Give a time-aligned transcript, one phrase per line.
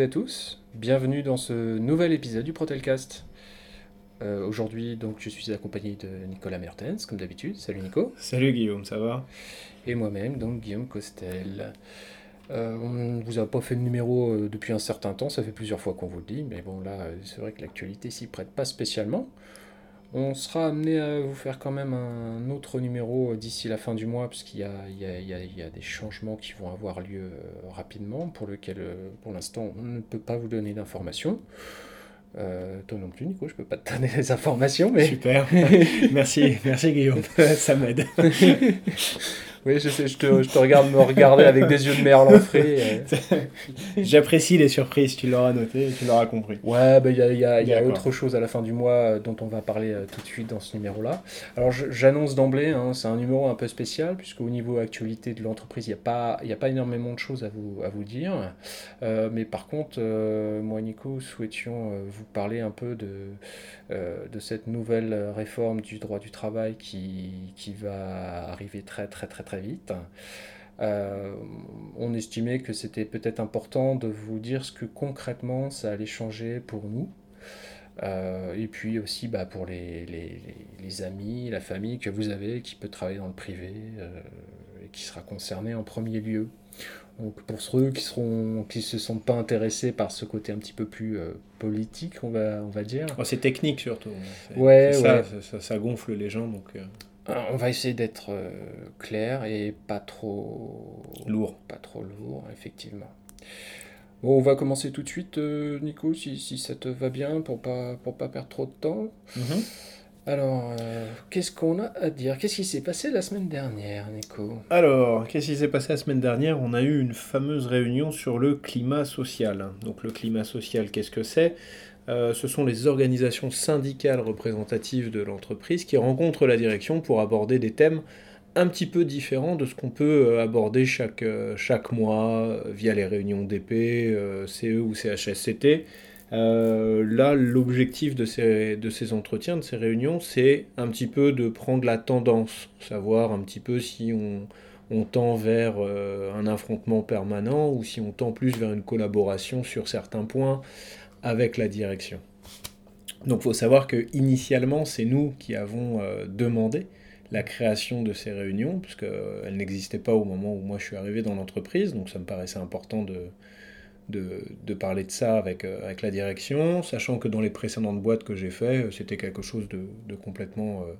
[0.00, 3.26] et à tous, bienvenue dans ce nouvel épisode du Protelcast.
[4.22, 7.56] Euh, Aujourd'hui, donc, je suis accompagné de Nicolas Mertens, comme d'habitude.
[7.56, 8.14] Salut Nico.
[8.16, 9.26] Salut Guillaume, ça va?
[9.86, 11.74] Et moi-même, donc Guillaume Costel.
[12.50, 15.42] Euh, on ne vous a pas fait de numéro euh, depuis un certain temps, ça
[15.42, 18.26] fait plusieurs fois qu'on vous le dit, mais bon là, c'est vrai que l'actualité s'y
[18.26, 19.28] prête pas spécialement.
[20.12, 23.94] On sera amené à vous faire quand même un autre numéro euh, d'ici la fin
[23.94, 28.26] du mois, puisqu'il y a, y a des changements qui vont avoir lieu euh, rapidement,
[28.28, 31.40] pour lequel, euh, pour l'instant, on ne peut pas vous donner d'informations.
[32.38, 35.06] Euh, toi non plus, Nico, je peux pas te donner les informations, mais...
[35.06, 35.46] Super,
[36.12, 37.22] merci, merci Guillaume,
[37.56, 38.06] ça m'aide.
[39.66, 42.38] Oui, je sais, je te, je te regarde me regarder avec des yeux de merlan
[42.40, 42.76] frais.
[42.78, 43.36] euh.
[43.98, 46.58] J'apprécie les surprises, tu l'auras noté et tu l'auras compris.
[46.62, 47.90] Ouais, bah, il y a, il y a- il y a D'accord.
[47.90, 50.26] autre chose à la fin du mois euh, dont on va parler euh, tout de
[50.26, 51.22] suite dans ce numéro-là.
[51.56, 55.86] Alors j'annonce d'emblée, hein, c'est un numéro un peu spécial, puisqu'au niveau actualité de l'entreprise,
[55.86, 58.32] il n'y a, pas- y a pas énormément de choses à vous, à vous dire.
[59.02, 63.08] Euh, mais par contre, euh, moi et Nico souhaitions euh, vous parler un peu de,
[63.90, 69.26] euh, de cette nouvelle réforme du droit du travail qui, qui va arriver très très
[69.26, 69.92] très très vite.
[70.80, 71.34] Euh,
[71.96, 76.60] on estimait que c'était peut-être important de vous dire ce que concrètement ça allait changer
[76.60, 77.10] pour nous.
[78.02, 82.88] Euh, et puis aussi bah, pour les, amis, la famille que vous avez qui peut
[82.88, 83.74] travailler dans le privé
[84.84, 86.48] et qui sera concerné en premier lieu.
[87.20, 90.72] Donc pour ceux qui seront qui se sentent pas intéressés par ce côté un petit
[90.72, 94.10] peu plus euh, politique, on va, on va dire, Oh, c'est technique surtout.
[94.56, 95.22] Ouais, ça, ouais.
[95.24, 96.80] ça, ça- ça gonfle les gens, donc euh,
[97.28, 98.50] euh, on va essayer d'être euh,
[98.98, 101.56] clair et pas trop lourd.
[101.68, 103.10] Pas trop lourd, effectivement.
[104.22, 107.60] Bon, on va commencer tout de suite, Nico, si, si ça te va bien, pour
[107.60, 109.08] pas, pour pas perdre trop de temps.
[109.36, 109.62] Mhm.
[110.30, 112.38] Alors, euh, qu'est-ce qu'on a à dire?
[112.38, 114.58] Qu'est-ce qui s'est passé la semaine dernière, Nico?
[114.70, 116.62] Alors, qu'est-ce qui s'est passé la semaine dernière?
[116.62, 119.70] On a eu une fameuse réunion sur le climat social.
[119.82, 121.56] Donc le climat social, qu'est-ce que c'est?
[122.08, 127.58] Euh, Ce sont les organisations syndicales représentatives de l'entreprise qui rencontrent la direction pour aborder
[127.58, 128.02] des thèmes
[128.54, 131.24] un petit peu différents de ce qu'on peut euh, aborder chaque,
[131.90, 134.16] mois via les réunions d'épée,
[134.46, 135.86] CE ou CHSCT.
[136.32, 141.32] Euh, là, l'objectif de ces, de ces entretiens, de ces réunions, c'est un petit peu
[141.32, 144.46] de prendre la tendance, savoir un petit peu si on,
[144.90, 149.64] on tend vers euh, un affrontement permanent ou si on tend plus vers une collaboration
[149.64, 150.60] sur certains points
[151.22, 152.20] avec la direction.
[153.26, 156.86] Donc il faut savoir que initialement, c'est nous qui avons euh, demandé
[157.32, 161.22] la création de ces réunions, puisqu'elles n'existaient pas au moment où moi je suis arrivé
[161.22, 163.30] dans l'entreprise, donc ça me paraissait important de,
[164.08, 168.02] de, de parler de ça avec, euh, avec la direction, sachant que dans les précédentes
[168.02, 170.92] boîtes que j'ai fait, euh, c'était quelque chose de, de complètement, euh,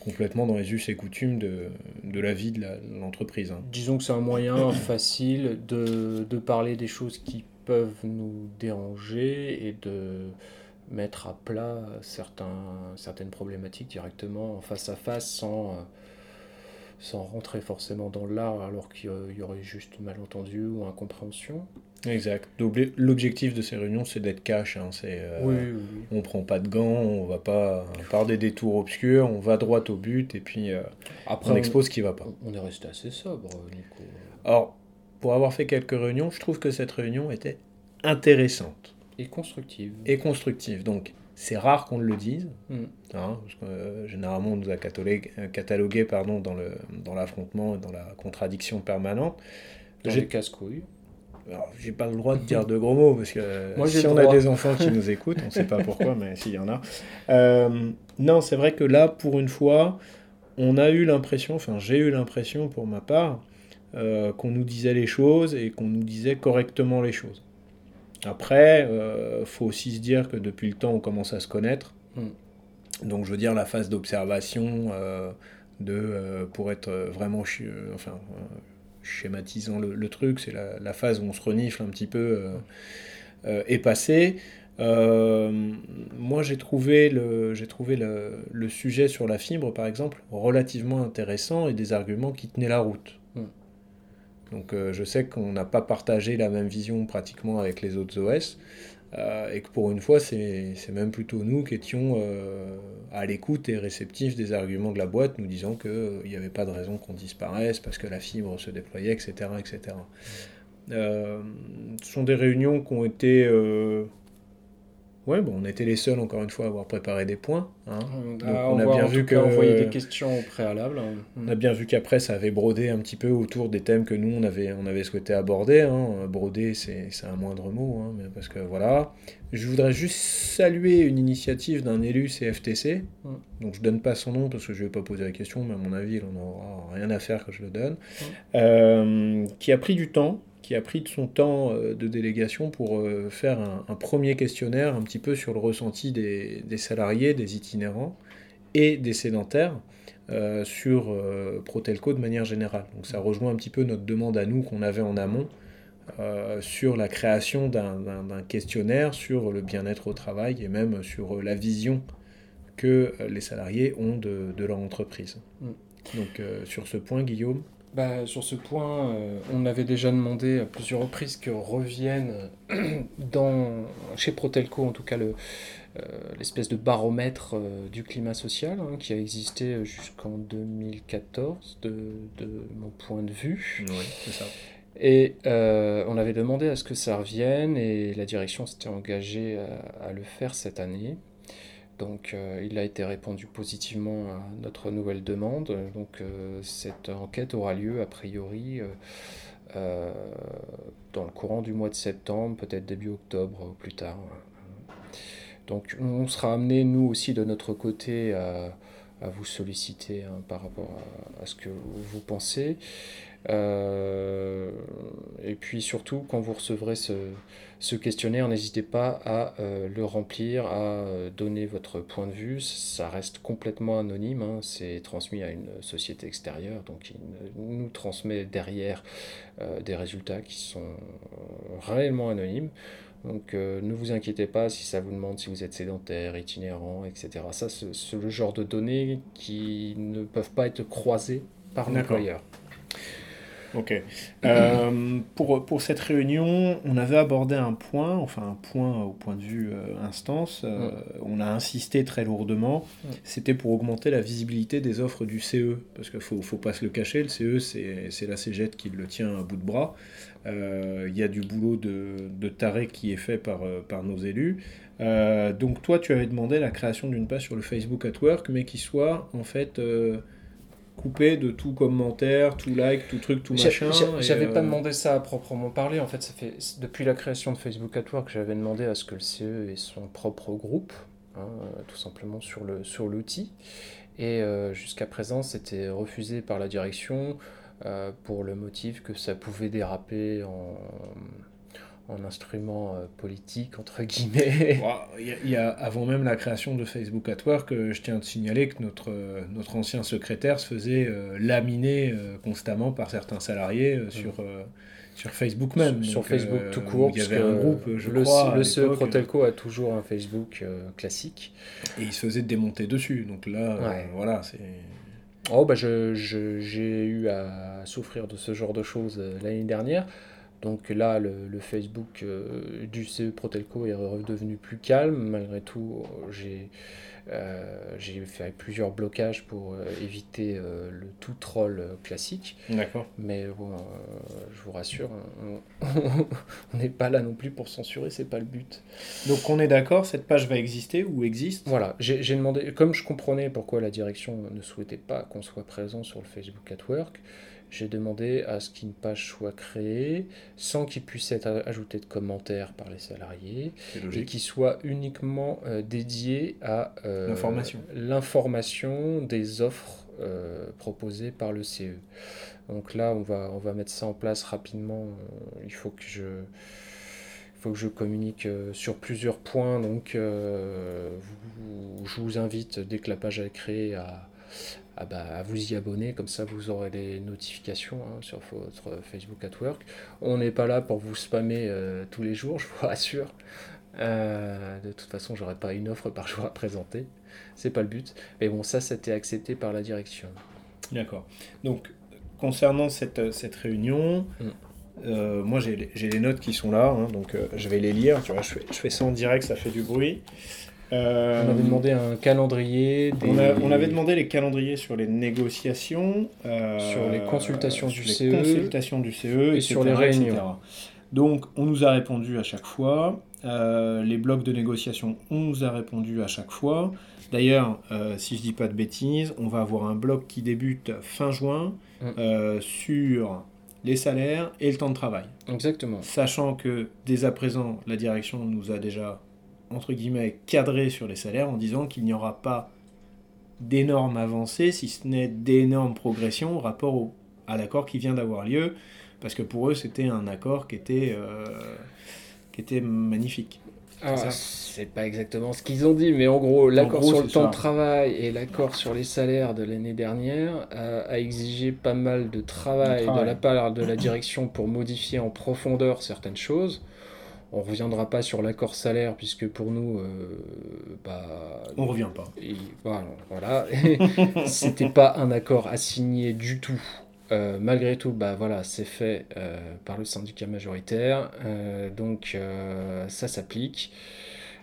[0.00, 1.68] complètement dans les us et coutumes de,
[2.02, 2.62] de la vie de
[3.00, 3.52] l'entreprise.
[3.52, 3.62] hein.
[3.72, 9.66] Disons que c'est un moyen facile de, de parler des choses qui peuvent nous déranger
[9.68, 10.28] et de
[10.90, 15.86] mettre à plat certaines problématiques directement en face à face sans,
[17.04, 21.66] sans rentrer forcément dans l'art alors qu'il y aurait juste malentendu ou incompréhension.
[22.06, 22.48] Exact.
[22.58, 24.76] L'obje- L'objectif de ces réunions, c'est d'être cash.
[24.76, 26.02] hein, c'est, euh, oui, oui, oui.
[26.12, 29.82] On prend pas de gants, on va pas par des détours obscurs, on va droit
[29.88, 30.82] au but et puis euh,
[31.26, 32.26] Après, on on, expose ce qui va pas.
[32.44, 34.02] on est resté assez sobre, Nico.
[34.44, 34.76] Alors,
[35.20, 37.56] pour avoir fait quelques réunions, je trouve que cette réunion était
[38.02, 39.92] intéressante Et constructive.
[40.06, 40.82] et constructive.
[40.82, 42.74] Donc, c'est rare qu'on le dise, Mm.
[43.14, 46.72] hein, parce que euh, généralement on nous a catalogué, euh, catalogué pardon, dans, le,
[47.04, 49.38] dans l'affrontement et dans la contradiction permanente.
[50.04, 50.82] Dans J'ai- les casse-couilles.
[51.50, 54.06] Alors, j'ai pas le droit de dire de gros mots parce que euh, Moi, si
[54.06, 56.68] on a des enfants qui nous écoutent, on sait pas pourquoi, mais s'il y en
[56.68, 56.80] a.
[57.28, 59.98] Euh, non, c'est vrai que là, pour une fois,
[60.56, 63.42] on a eu l'impression, enfin j'ai eu l'impression pour ma part,
[63.94, 67.42] euh, qu'on nous disait les choses et qu'on nous disait correctement les choses.
[68.24, 71.94] Après, euh, faut aussi se dire que depuis le temps, on commence à se connaître.
[72.16, 72.28] Mm.
[73.02, 75.30] Donc, je veux dire, la phase d'observation, euh,
[75.80, 78.18] de, euh, pour être vraiment euh, enfin,
[79.02, 82.50] schématisant le, le truc, c'est la, la phase où on se renifle un petit peu,
[83.44, 84.36] est passée.
[84.80, 85.50] Euh,
[86.18, 91.02] moi, j'ai trouvé, le, j'ai trouvé le, le sujet sur la fibre, par exemple, relativement
[91.02, 93.18] intéressant et des arguments qui tenaient la route.
[94.54, 98.20] Donc, euh, je sais qu'on n'a pas partagé la même vision pratiquement avec les autres
[98.20, 98.56] OS.
[99.18, 102.76] euh, et que pour une fois, c'est même plutôt nous qui étions euh,
[103.12, 106.64] à l'écoute et réceptifs des arguments de la boîte, nous disant qu'il n'y avait pas
[106.64, 109.32] de raison qu'on disparaisse parce que la fibre se déployait, etc.
[109.58, 109.96] etc.
[110.88, 111.42] Ce
[112.02, 113.48] sont des réunions qui ont été
[115.26, 117.70] Ouais, bon, on était les seuls, encore une fois, à avoir préparé des points.
[117.86, 117.98] hein.
[118.14, 120.98] On Donc, a, on a bien en vu que- envoyer des questions au préalable.
[120.98, 121.14] hein.
[121.42, 124.14] On a bien vu qu'après, ça avait brodé un petit peu autour des thèmes que
[124.14, 125.80] nous, on avait, on avait souhaité aborder.
[125.80, 126.26] hein.
[126.28, 129.12] Broder, c'est un moindre mot, hein, mais parce que voilà.
[129.52, 133.04] Je voudrais juste saluer une initiative d'un élu CFTC.
[133.24, 133.28] Mm.
[133.62, 135.74] Donc, je donne pas son nom parce que je vais pas poser la question, mais
[135.74, 137.92] à mon avis, il en aura rien à faire que je le donne.
[137.94, 138.24] Mm.
[138.56, 142.70] Euh, qui a pris du temps, qui a pris de son temps euh, de délégation
[142.70, 146.78] pour euh, faire un, un premier questionnaire un petit peu sur le ressenti des, des
[146.78, 148.16] salariés, des itinérants
[148.72, 149.78] et des sédentaires
[150.30, 152.86] euh, sur euh, Protelco de manière générale.
[152.94, 155.50] Donc ça rejoint un petit peu notre demande à nous qu'on avait en amont
[156.18, 161.54] euh, sur la création d'un questionnaire sur le bien-être au travail et même sur la
[161.54, 162.00] vision
[162.78, 165.36] que les salariés ont de, de leur entreprise.
[165.60, 165.66] Mm.
[166.16, 167.62] Donc sur ce point, Guillaume,
[167.94, 173.02] Bah, sur ce point, euh, on avait déjà demandé à plusieurs reprises que revienne euh,
[173.18, 173.84] dans,
[174.16, 175.36] chez Protelco, en tout cas, le,
[175.96, 176.02] euh,
[176.36, 181.90] l'espèce de baromètre euh, du climat social hein, qui a existé jusqu'en 2014, de,
[182.36, 183.84] de mon point de vue.
[183.88, 184.44] oui, c'est ça.
[184.98, 190.06] Et on avait demandé à ce que ça revienne et la direction s'était engagée à,
[190.06, 191.16] à le faire cette année.
[191.98, 195.76] Donc euh, il a été répondu positivement à notre nouvelle demande.
[195.94, 198.80] Donc euh, cette enquête aura lieu a priori
[199.76, 200.12] euh,
[201.12, 204.18] dans le courant du mois de septembre, peut-être début octobre ou plus tard.
[205.66, 208.76] Donc on sera amené nous aussi de notre côté à,
[209.22, 210.98] vous solliciter hein, par rapport
[211.40, 212.76] à, ce que vous pensez.
[213.48, 217.14] Et puis surtout, quand vous recevrez ce,
[217.84, 222.62] ce questionnaire, n'hésitez pas à euh, le remplir, à euh, donner votre point de vue.
[222.62, 227.16] Ça reste complètement anonyme, hein, c'est transmis à une société extérieure, donc il
[227.56, 229.04] nous transmet derrière
[229.60, 230.96] euh, des résultats qui sont
[231.82, 232.70] réellement anonymes.
[233.24, 237.04] Donc euh, ne vous inquiétez pas si ça vous demande si vous êtes sédentaire, itinérant,
[237.04, 237.44] etc.
[237.50, 241.42] Ça, c'est le genre de données qui ne peuvent pas être croisées
[241.74, 242.42] par l'employeur.
[243.76, 244.02] Ok.
[244.44, 249.36] Euh, pour, pour cette réunion, on avait abordé un point, enfin un point au point
[249.36, 250.62] de vue euh, instance.
[250.64, 250.90] euh,
[251.22, 252.86] On a insisté très lourdement.
[253.04, 253.08] Mm.
[253.24, 255.78] C'était pour augmenter la visibilité des offres du CE.
[255.94, 258.76] Parce qu'il ne faut, faut pas se le cacher, le CE, c'est c'est la CGET
[258.76, 259.94] qui le tient à bout de bras.
[260.46, 264.58] Il y a du boulot de, de taré qui est fait par, par nos élus.
[265.00, 268.64] Donc toi, tu avais demandé la création d'une page sur le Facebook at Work, mais
[268.64, 269.80] qui soit en fait...
[270.96, 273.90] coupé de tout commentaire, tout like, tout truc, tout machin.
[274.20, 276.00] J'avais pas euh, demandé ça à proprement parler.
[276.00, 279.04] En fait, ça fait depuis la création de Facebook at Work, j'avais demandé à ce
[279.04, 280.92] que le CE ait son propre groupe,
[281.36, 281.48] hein,
[281.88, 283.52] tout simplement sur le sur l'outil.
[284.18, 287.36] Et euh, jusqu'à présent, c'était refusé par la direction
[287.84, 290.78] euh, pour le motif que ça pouvait déraper en
[292.08, 294.80] en instrument euh, politique entre guillemets.
[295.18, 297.92] Il y a- il y a, avant même la création de Facebook at Work, euh,
[297.92, 302.92] je tiens à te signaler que notre, euh, notre ancien secrétaire se faisait laminer constamment
[302.92, 304.34] par certains salariés euh, sur,
[305.14, 306.04] sur Facebook même.
[306.04, 307.10] sur Donc, Facebook tout court.
[307.14, 310.62] Il y avait un groupe, je le, crois, le CE Protelco a toujours un Facebook
[310.96, 311.52] classique.
[311.98, 313.24] et il se faisait démonter dessus.
[313.26, 314.06] Donc là, Ouais.
[314.14, 314.58] voilà, c'est...
[315.52, 320.06] Oh, bah je, je- j'ai eu à souffrir de ce genre de choses l'année dernière.
[320.64, 325.28] Donc là, le, le Facebook euh, du CE Protelco est redevenu plus calme.
[325.28, 326.70] Malgré tout, euh, j'ai
[327.30, 332.56] euh, j'ai fait plusieurs blocages pour euh, éviter le tout troll classique.
[332.70, 333.06] D'accord.
[333.18, 333.76] Mais bon,
[334.54, 335.10] je vous rassure,
[335.82, 338.82] on n'est pas là non plus pour censurer, c'est pas le but.
[339.26, 341.66] Donc on est d'accord, cette page va exister ou existe?
[341.68, 346.02] Voilà, j'ai demandé, comme je comprenais pourquoi la direction ne souhaitait pas qu'on soit présent
[346.02, 347.20] sur le Facebook at Work,
[347.76, 350.26] j'ai demandé à ce qu'une page soit créée
[350.56, 353.72] sans qu'il puisse être ajouté de commentaires par les salariés
[354.20, 357.28] et qui soit uniquement euh, dédié à euh,
[357.92, 359.20] L'information.
[359.22, 361.96] des offres euh, proposées par le CE.
[362.68, 365.08] Donc là, on va, on va mettre ça en place rapidement.
[365.64, 366.42] Il faut que je,
[367.60, 369.80] faut que je communique euh, sur plusieurs points.
[369.80, 370.16] Donc,
[371.58, 374.28] vous- je vous invite, dès que la page est créée, à,
[374.96, 376.12] à, bah, à vous y abonner.
[376.12, 379.82] Comme ça, vous aurez les notifications hein, sur votre Facebook at Work.
[380.20, 383.32] On n'est pas là pour vous spammer euh, tous les jours, je vous rassure.
[384.00, 387.06] Euh, de toute façon, j'aurai pas une offre par jour à présenter.
[387.54, 388.14] C'est pas le but.
[388.40, 390.28] Mais bon, ça, c'était accepté par la direction.
[390.92, 391.26] D'accord.
[391.62, 391.90] Donc,
[392.38, 394.44] concernant cette, cette réunion, Mm.
[395.06, 397.78] euh, moi j'ai les- j'ai les notes qui sont là, hein, donc euh, je vais
[397.80, 398.22] les lire.
[398.22, 400.22] Tu vois, je fais, je fais ça en direct, ça fait du bruit.
[400.94, 403.12] Euh, On avait demandé un calendrier.
[403.12, 403.28] Des...
[403.28, 408.02] on, a- on avait demandé les calendriers sur les négociations, euh, Sur les consultations sur
[408.02, 410.26] du les CE, consultations du CE, et etc., sur les réunions.
[410.28, 410.42] etc.
[411.12, 413.20] Donc, on nous a répondu à chaque fois.
[413.44, 416.92] les blocs de négociation, on nous a répondu à chaque fois.
[417.32, 417.78] D'ailleurs,
[418.16, 421.74] si je dis pas de bêtises, on va avoir un bloc qui débute fin juin
[422.02, 422.60] mm.
[422.60, 423.44] sur
[423.84, 425.24] les salaires et le temps de travail.
[425.48, 425.98] Exactement.
[426.02, 429.20] Sachant que dès à présent, la direction nous a déjà,
[429.74, 432.70] entre guillemets, cadré sur les salaires en disant qu'il n'y aura pas
[433.60, 437.14] d'énormes avancées, si ce n'est d'énormes progressions au rapport au,
[437.46, 438.74] à l'accord qui vient d'avoir lieu,
[439.20, 441.44] parce que pour eux, c'était un accord qui était, euh,
[442.52, 443.60] qui était magnifique.
[444.02, 447.46] Ah, c'est pas exactement ce qu'ils ont dit, mais en gros, l'accord sur le temps
[447.46, 452.42] de travail et l'accord sur les salaires de l'année dernière a, exigé pas mal de
[452.42, 456.82] travail, de, la part de la direction pour modifier en profondeur certaines choses.
[457.54, 460.44] On reviendra pas sur l'accord salaire puisque pour nous, euh,
[461.04, 462.24] bah, on revient pas.
[462.82, 463.66] voilà, voilà.
[464.46, 466.82] c'était pas un accord assigné du tout
[467.32, 472.36] euh, malgré tout, bah voilà, c'est fait euh, par le syndicat majoritaire, euh, donc
[473.08, 473.92] ça s'applique.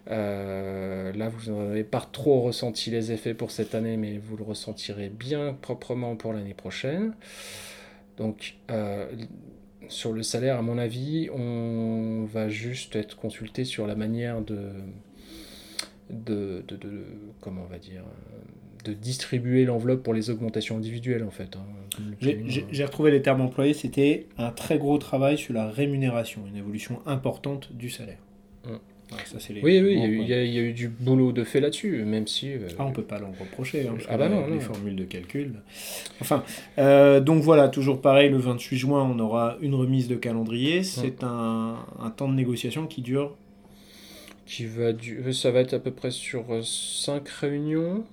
[0.07, 5.09] là, vous n'avez pas trop ressenti les effets pour cette année, mais vous le ressentirez
[5.09, 7.13] bien proprement pour l'année prochaine.
[8.17, 8.55] Donc,
[9.87, 14.71] sur le salaire, à mon avis, on va juste être consulté sur la manière de,
[16.09, 17.03] de, de, de
[17.39, 18.03] comment on va dire,
[18.83, 21.55] de distribuer l'enveloppe pour les augmentations individuelles en fait.
[21.55, 21.65] Hein,
[22.19, 27.01] j'ai retrouvé les termes employés, c'était un très gros travail sur la rémunération, une évolution
[27.05, 28.19] importante du salaire.
[28.65, 28.79] Hum.
[29.49, 32.53] Oui, oui, il y, a, eu du boulot de fait là-dessus, même si...
[32.53, 35.55] Euh, ah, on peut pas l'en reprocher, hein, ah bah non, les formules de calcul.
[36.21, 36.43] Enfin,
[36.77, 40.83] euh, donc voilà, toujours pareil, le 28 juin, on aura une remise de calendrier.
[40.83, 43.35] C'est un, un, temps de négociation qui dure...
[44.45, 45.33] Qui va du...
[45.33, 48.03] Ça va être à peu près sur 5 euh, réunions.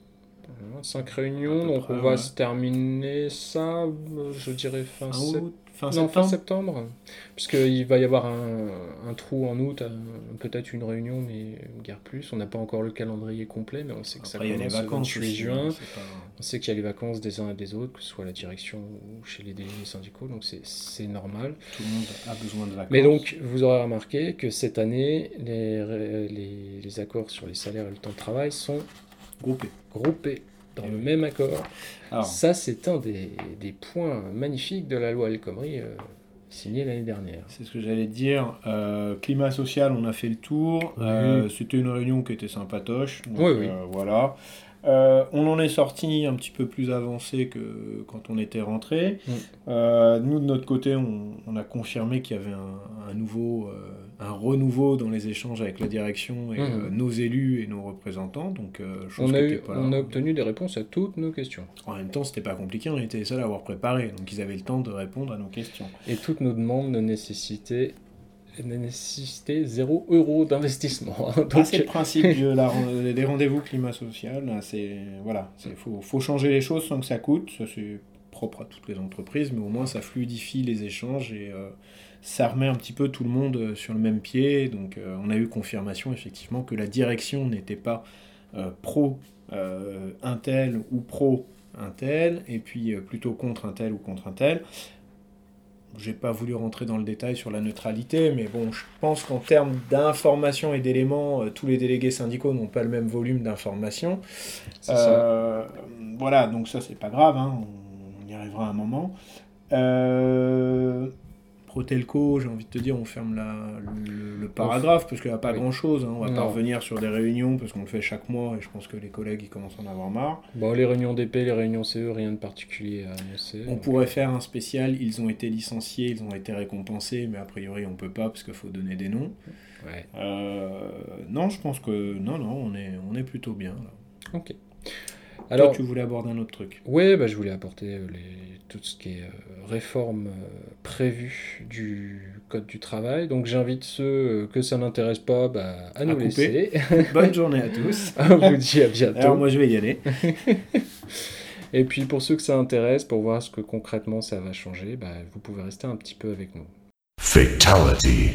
[0.82, 3.84] 5 réunions, donc on va se terminer ça,
[4.32, 5.10] je dirais fin,
[5.78, 6.86] fin, septembre.
[7.34, 9.82] Puisqu'il va y avoir un, trou en août,
[10.38, 12.32] peut-être une réunion, mais guère plus.
[12.32, 15.14] On n'a pas encore le calendrier complet, mais on sait que ça commence les vacances
[15.14, 15.68] le 28 juin.
[16.38, 18.24] On sait qu'il y a les vacances des uns et des autres, que ce soit
[18.24, 21.54] la direction ou chez les délégués syndicaux, donc c'est normal.
[21.76, 22.90] Tout le monde a besoin de vacances.
[22.90, 27.86] Mais donc, vous aurez remarqué que cette année, les, les, les accords sur les salaires
[27.86, 28.80] et le temps de travail sont
[29.42, 29.70] groupés.
[29.92, 30.42] Groupés
[30.80, 31.62] dans le même accord.
[32.10, 33.30] Alors, ça, c'est un des,
[33.60, 35.94] des, points magnifiques de la loi El Khomri euh,
[36.48, 37.42] signée l'année dernière.
[37.48, 38.58] C'est ce que j'allais dire.
[38.66, 40.94] Euh, climat social, on a fait le tour.
[40.98, 43.22] Euh, c'était une réunion qui était sympatoche.
[43.36, 43.68] oui, oui.
[43.90, 44.36] voilà.
[44.84, 49.18] Euh, on en est sorti un petit peu plus avancé que quand on était rentré.
[49.26, 49.32] Mm.
[49.68, 54.30] Euh, nous, de notre côté, on, a confirmé qu'il y avait un, nouveau, euh, un
[54.30, 56.88] renouveau dans les échanges avec la direction et mm.
[56.92, 58.50] nos élus et nos représentants.
[58.50, 58.80] Donc,
[59.18, 61.64] on, a on a obtenu des réponses à toutes nos questions.
[61.86, 64.40] En même temps, c'était pas compliqué, on était les seuls à avoir préparé, donc ils
[64.40, 65.86] avaient le temps de répondre à nos questions.
[66.06, 67.94] Et toutes nos demandes ne nécessitaient
[68.64, 71.32] nécessité 0 euros d'investissement.
[71.54, 72.26] Ah, c'est le principe
[73.14, 74.44] des rendez-vous climat social.
[74.62, 77.50] C'est voilà, il faut, changer les choses sans que ça coûte.
[77.74, 78.00] C'est
[78.38, 81.70] propre à toutes les entreprises, mais au moins ça fluidifie les échanges et euh,
[82.22, 84.68] ça remet un petit peu tout le monde euh, sur le même pied.
[84.68, 88.04] Donc euh, on a eu confirmation effectivement que la direction n'était pas
[88.82, 89.18] pro
[90.22, 91.46] un tel ou pro
[91.78, 94.62] un tel, et puis plutôt contre un tel ou contre un tel.
[95.96, 99.38] J'ai pas voulu rentrer dans le détail sur la neutralité, mais bon, je pense qu'en
[99.38, 104.20] termes d'informations et d'éléments, euh, tous les délégués syndicaux n'ont pas le même volume d'informations.
[104.90, 105.64] Euh,
[106.18, 107.60] voilà, donc ça c'est pas grave, hein,
[108.22, 109.14] on y arrivera à un moment.
[109.72, 111.08] Euh,
[111.78, 113.54] Protelco, j'ai envie de te dire, on ferme la,
[114.04, 116.04] le, paragraphe parce qu'il n'y a pas grand chose.
[116.04, 116.12] Hein.
[116.12, 118.68] On va pas revenir sur des réunions parce qu'on le fait chaque mois et je
[118.68, 120.42] pense que les collègues ils commencent à en avoir marre.
[120.56, 123.62] Bon, les réunions d'EP, les réunions CE, rien de particulier à annoncer.
[123.68, 127.44] On pourrait faire un spécial, ils ont été licenciés, ils ont été récompensés, mais a
[127.44, 129.30] priori on peut pas parce qu'il faut donner des noms.
[130.16, 130.90] Euh,
[131.28, 133.74] non, je pense que non, non, on est, on est plutôt bien.
[133.74, 134.40] Là.
[134.40, 134.52] Ok.
[135.50, 136.82] Alors, Toi, tu voulais aborder un autre truc.
[136.84, 141.66] Oui, bah, je voulais apporter euh, les, tout ce qui est euh, réforme euh, prévue
[141.68, 143.28] du Code du travail.
[143.28, 146.72] Donc j'invite ceux que ça n'intéresse pas bah, à, nous laisser.
[147.14, 148.14] Bonne journée à tous.
[148.18, 149.18] On vous dit à bientôt.
[149.18, 150.00] Alors moi je vais y aller.
[151.74, 154.96] Et puis pour ceux que ça intéresse, pour voir ce que concrètement ça va changer,
[154.96, 156.66] bah, vous pouvez rester un petit peu avec nous.
[157.20, 158.30] Fatality.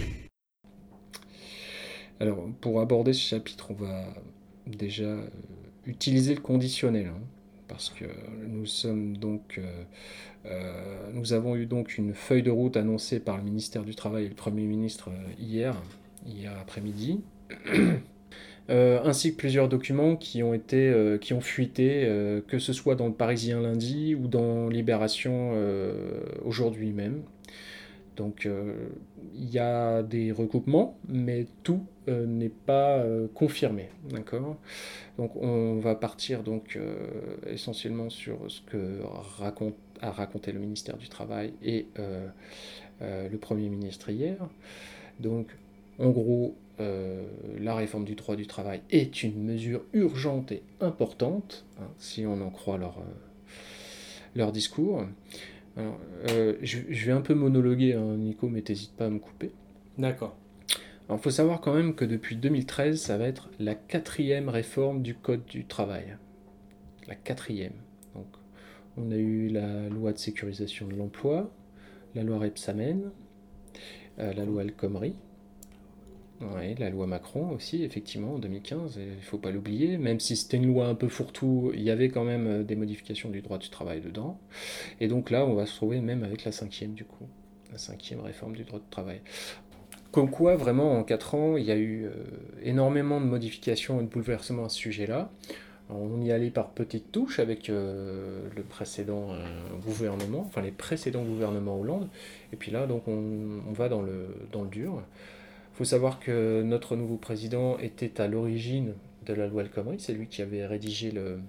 [2.19, 4.05] Alors pour aborder ce chapitre, on va
[4.67, 5.15] déjà
[5.85, 7.21] utiliser le conditionnel, hein,
[7.67, 8.05] parce que
[8.47, 9.83] nous sommes donc, euh,
[10.45, 14.25] euh, nous avons eu donc une feuille de route annoncée par le ministère du Travail
[14.25, 15.81] et le Premier ministre euh, hier,
[16.25, 17.21] hier après-midi.
[18.69, 22.09] ainsi que plusieurs documents qui ont été qui ont fuité
[22.47, 25.51] que ce soit dans le Parisien lundi ou dans Libération
[26.45, 27.23] aujourd'hui même
[28.15, 28.47] Donc
[29.33, 33.03] il y a des recoupements, mais tout n'est pas
[33.33, 33.89] confirmé.
[34.09, 34.57] D'accord?
[35.17, 36.77] Donc on va partir donc
[37.47, 39.01] essentiellement sur ce que
[39.39, 41.87] raconte, a raconté le ministère du Travail et
[43.01, 44.37] le Premier ministre hier.
[45.19, 45.47] Donc
[45.99, 51.87] en gros, la réforme du droit du travail est une mesure urgente et importante, hein,
[51.97, 52.79] si on en croit
[54.35, 55.05] leur discours.
[55.75, 55.99] Alors,
[56.29, 59.51] euh, je, vais un peu monologuer, hein, Nico, mais t'hésites pas à me couper.
[59.97, 60.37] D'accord.
[61.07, 65.01] Alors, il faut savoir quand même que depuis 2013, ça va être la quatrième réforme
[65.01, 66.17] du Code du travail.
[67.07, 67.73] La quatrième.
[68.15, 68.27] Donc,
[68.97, 71.51] on a eu la loi de sécurisation de l'emploi,
[72.13, 73.11] la loi Repsamen,
[74.19, 75.15] euh, la loi El Khomri,
[76.77, 80.57] la loi Macron aussi, effectivement, en 2015, il ne faut pas l'oublier, même si c'était
[80.57, 83.57] une loi un peu fourre-tout, il y avait quand même euh, des modifications du droit
[83.57, 84.39] du travail dedans.
[84.99, 87.27] Et donc là, on va se trouver même avec la cinquième, du coup,
[87.71, 89.21] la cinquième réforme du droit du travail.
[90.11, 92.11] Comme quoi, vraiment, en quatre ans, il y a eu euh,
[92.61, 95.31] énormément de modifications et de bouleversements à ce sujet-là.
[95.89, 99.35] On y allait par petites touches avec euh, le précédent
[99.85, 102.07] gouvernement, enfin les précédents gouvernements Hollande.
[102.53, 105.03] Et puis là, donc, on, on va dans le, dans le dur.
[105.73, 108.93] Il faut savoir que notre nouveau président était à l'origine
[109.25, 111.39] de la loi El Khomri, c'est lui qui avait rédigé le,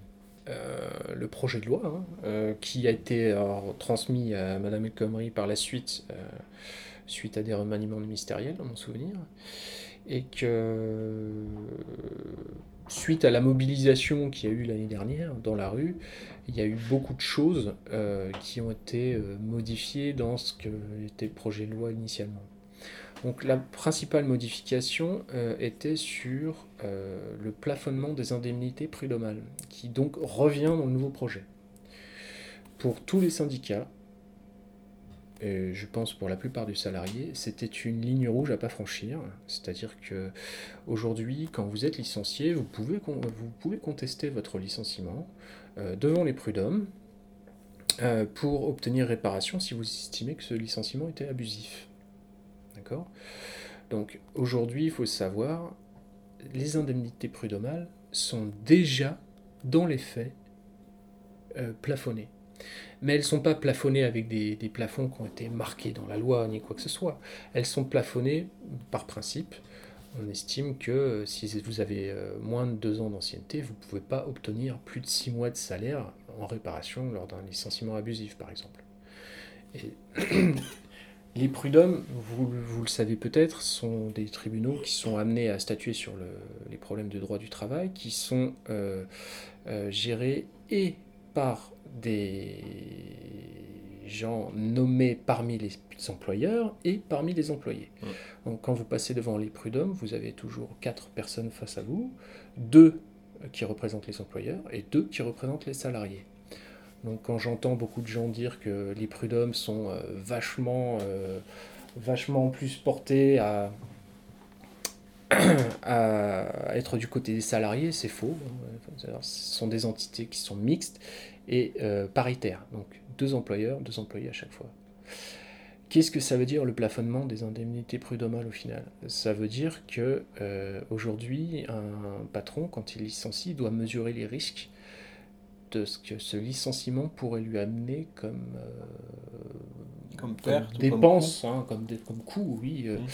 [0.49, 3.39] euh, projet de loi, hein, euh, qui a été
[3.77, 6.15] transmis à Madame El Khomri par la suite, euh,
[7.05, 9.13] suite à des remaniements ministériels, dans mon souvenir,
[10.07, 11.43] et que
[12.87, 15.97] suite à la mobilisation qu'il y a eu l'année dernière dans la rue,
[16.47, 17.75] il y a eu beaucoup de choses
[18.39, 20.69] qui ont été modifiées dans ce que
[21.05, 22.41] était le projet de loi initialement.
[23.25, 30.17] Donc la principale modification euh, était sur euh, le plafonnement des indemnités prud'homales, qui donc
[30.21, 31.43] revient dans le nouveau projet.
[32.77, 33.87] Pour tous les syndicats,
[35.41, 39.19] et je pense pour la plupart des salariés, c'était une ligne rouge à pas franchir.
[39.47, 40.29] C'est-à-dire que
[40.85, 45.27] aujourd'hui, quand vous êtes licencié, vous pouvez, vous pouvez contester votre licenciement
[45.79, 46.85] euh, devant les prud'hommes
[48.35, 51.87] pour obtenir réparation si vous estimez que ce licenciement était abusif.
[53.89, 55.75] Donc aujourd'hui, il faut savoir,
[56.53, 59.19] les indemnités prud'homales sont déjà,
[59.63, 60.31] dans les faits,
[61.57, 62.27] euh, plafonnées.
[63.01, 66.17] Mais elles ne sont pas plafonnées avec des, plafonds qui ont été marqués dans la
[66.17, 67.19] loi ni quoi que ce soit.
[67.53, 68.47] Elles sont plafonnées
[68.91, 69.55] par principe.
[70.21, 73.87] On estime que euh, si vous avez euh, moins de deux ans d'ancienneté, vous ne
[73.89, 78.37] pouvez pas obtenir plus de six mois de salaire en réparation lors d'un licenciement abusif,
[78.37, 78.81] par exemple.
[79.75, 79.91] Et
[81.37, 86.13] Les prud'hommes, vous, le savez peut-être, sont des tribunaux qui sont amenés à statuer sur
[86.69, 89.03] les problèmes de droit du travail, qui sont euh,
[89.67, 90.95] euh, gérés et
[91.33, 92.63] par des
[94.07, 95.71] gens nommés parmi les
[96.07, 97.91] employeurs et parmi les employés.
[98.45, 102.13] Donc quand vous passez devant les prud'hommes, vous avez toujours quatre personnes face à vous,
[102.55, 103.01] deux
[103.51, 106.25] qui représentent les employeurs et deux qui représentent les salariés.
[107.05, 111.39] Donc quand j'entends beaucoup de gens dire que les prud'hommes sont euh, vachement, euh,
[111.95, 113.71] vachement plus portés à,
[116.73, 118.35] être du côté des salariés, c'est faux.
[118.97, 120.99] Ce sont des entités qui sont mixtes
[121.47, 122.65] et euh, paritaires.
[122.73, 122.87] Donc
[123.19, 124.67] deux employeurs, deux employés à chaque fois.
[125.89, 128.83] Qu'est-ce que ça veut dire le plafonnement des indemnités prud'homales au final?
[129.07, 130.23] Ça veut dire que
[130.89, 134.69] aujourd'hui, un patron, quand il licencie, doit mesurer les risques
[135.71, 140.35] de ce que ce licenciement pourrait lui amener comme, euh, comme,
[140.79, 141.73] dépense, comme, coût.
[141.77, 143.07] Hein, comme, coût, oui, euh, mmh.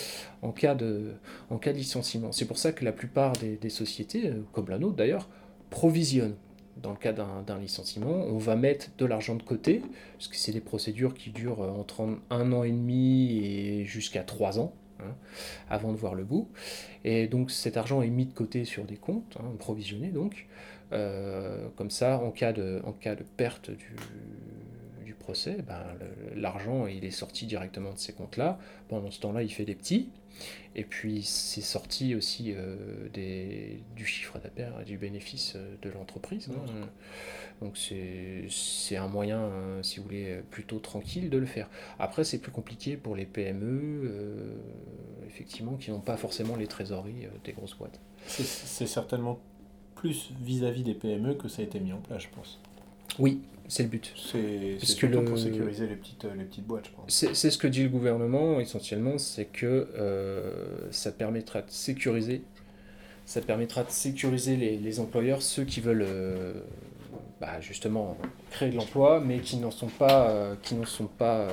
[0.44, 1.14] en, cas de,
[1.50, 2.32] en cas de licenciement.
[2.32, 5.30] C'est pour ça que la plupart des, sociétés, euh, comme la nôtre d'ailleurs,
[5.70, 6.36] provisionnent.
[6.82, 9.84] Dans le cas d'un licenciement, on va mettre de l'argent de côté,
[10.14, 14.58] parce que c'est des procédures qui durent entre un an et demi et jusqu'à trois
[14.58, 14.74] ans.
[15.04, 15.16] Hein,
[15.70, 16.50] avant de voir le bout.
[17.04, 20.48] Et donc cet argent est mis de côté sur des comptes, hein, provisionné donc,
[20.94, 23.96] euh, comme ça, en cas de, en cas de perte du,
[25.06, 25.84] du procès, ben,
[26.36, 28.60] l'argent il est sorti directement de ces comptes-là.
[28.88, 30.10] Pendant ce temps-là, il fait des petits.
[30.76, 35.90] Et puis c'est sorti aussi euh, des, du chiffre d'affaires et du bénéfice euh, de
[35.90, 36.50] l'entreprise.
[36.50, 36.88] Hein.
[37.62, 39.52] Donc c'est un moyen,
[39.84, 41.70] si vous voulez, plutôt tranquille de le faire.
[42.00, 44.12] Après, c'est plus compliqué pour les PME,
[45.28, 48.00] effectivement, qui n'ont pas forcément les trésoreries des grosses boîtes.
[48.26, 49.40] C'est certainement
[50.02, 52.60] plus vis-à-vis des PME que ça a été mis en place, je pense.
[53.20, 54.12] Oui, c'est le but.
[54.16, 57.34] C'est surtout pour sécuriser les petites, les petites boîtes, je pense.
[57.34, 62.42] C'est ce que dit le gouvernement, essentiellement, c'est que euh, ça permettra de sécuriser,
[63.28, 66.54] ça permettra de sécuriser les, les employeurs, ceux qui veulent euh,
[67.40, 68.18] bah, justement
[68.50, 71.48] créer de l'emploi, mais qui n'en sont pas, euh, qui n'en sont pas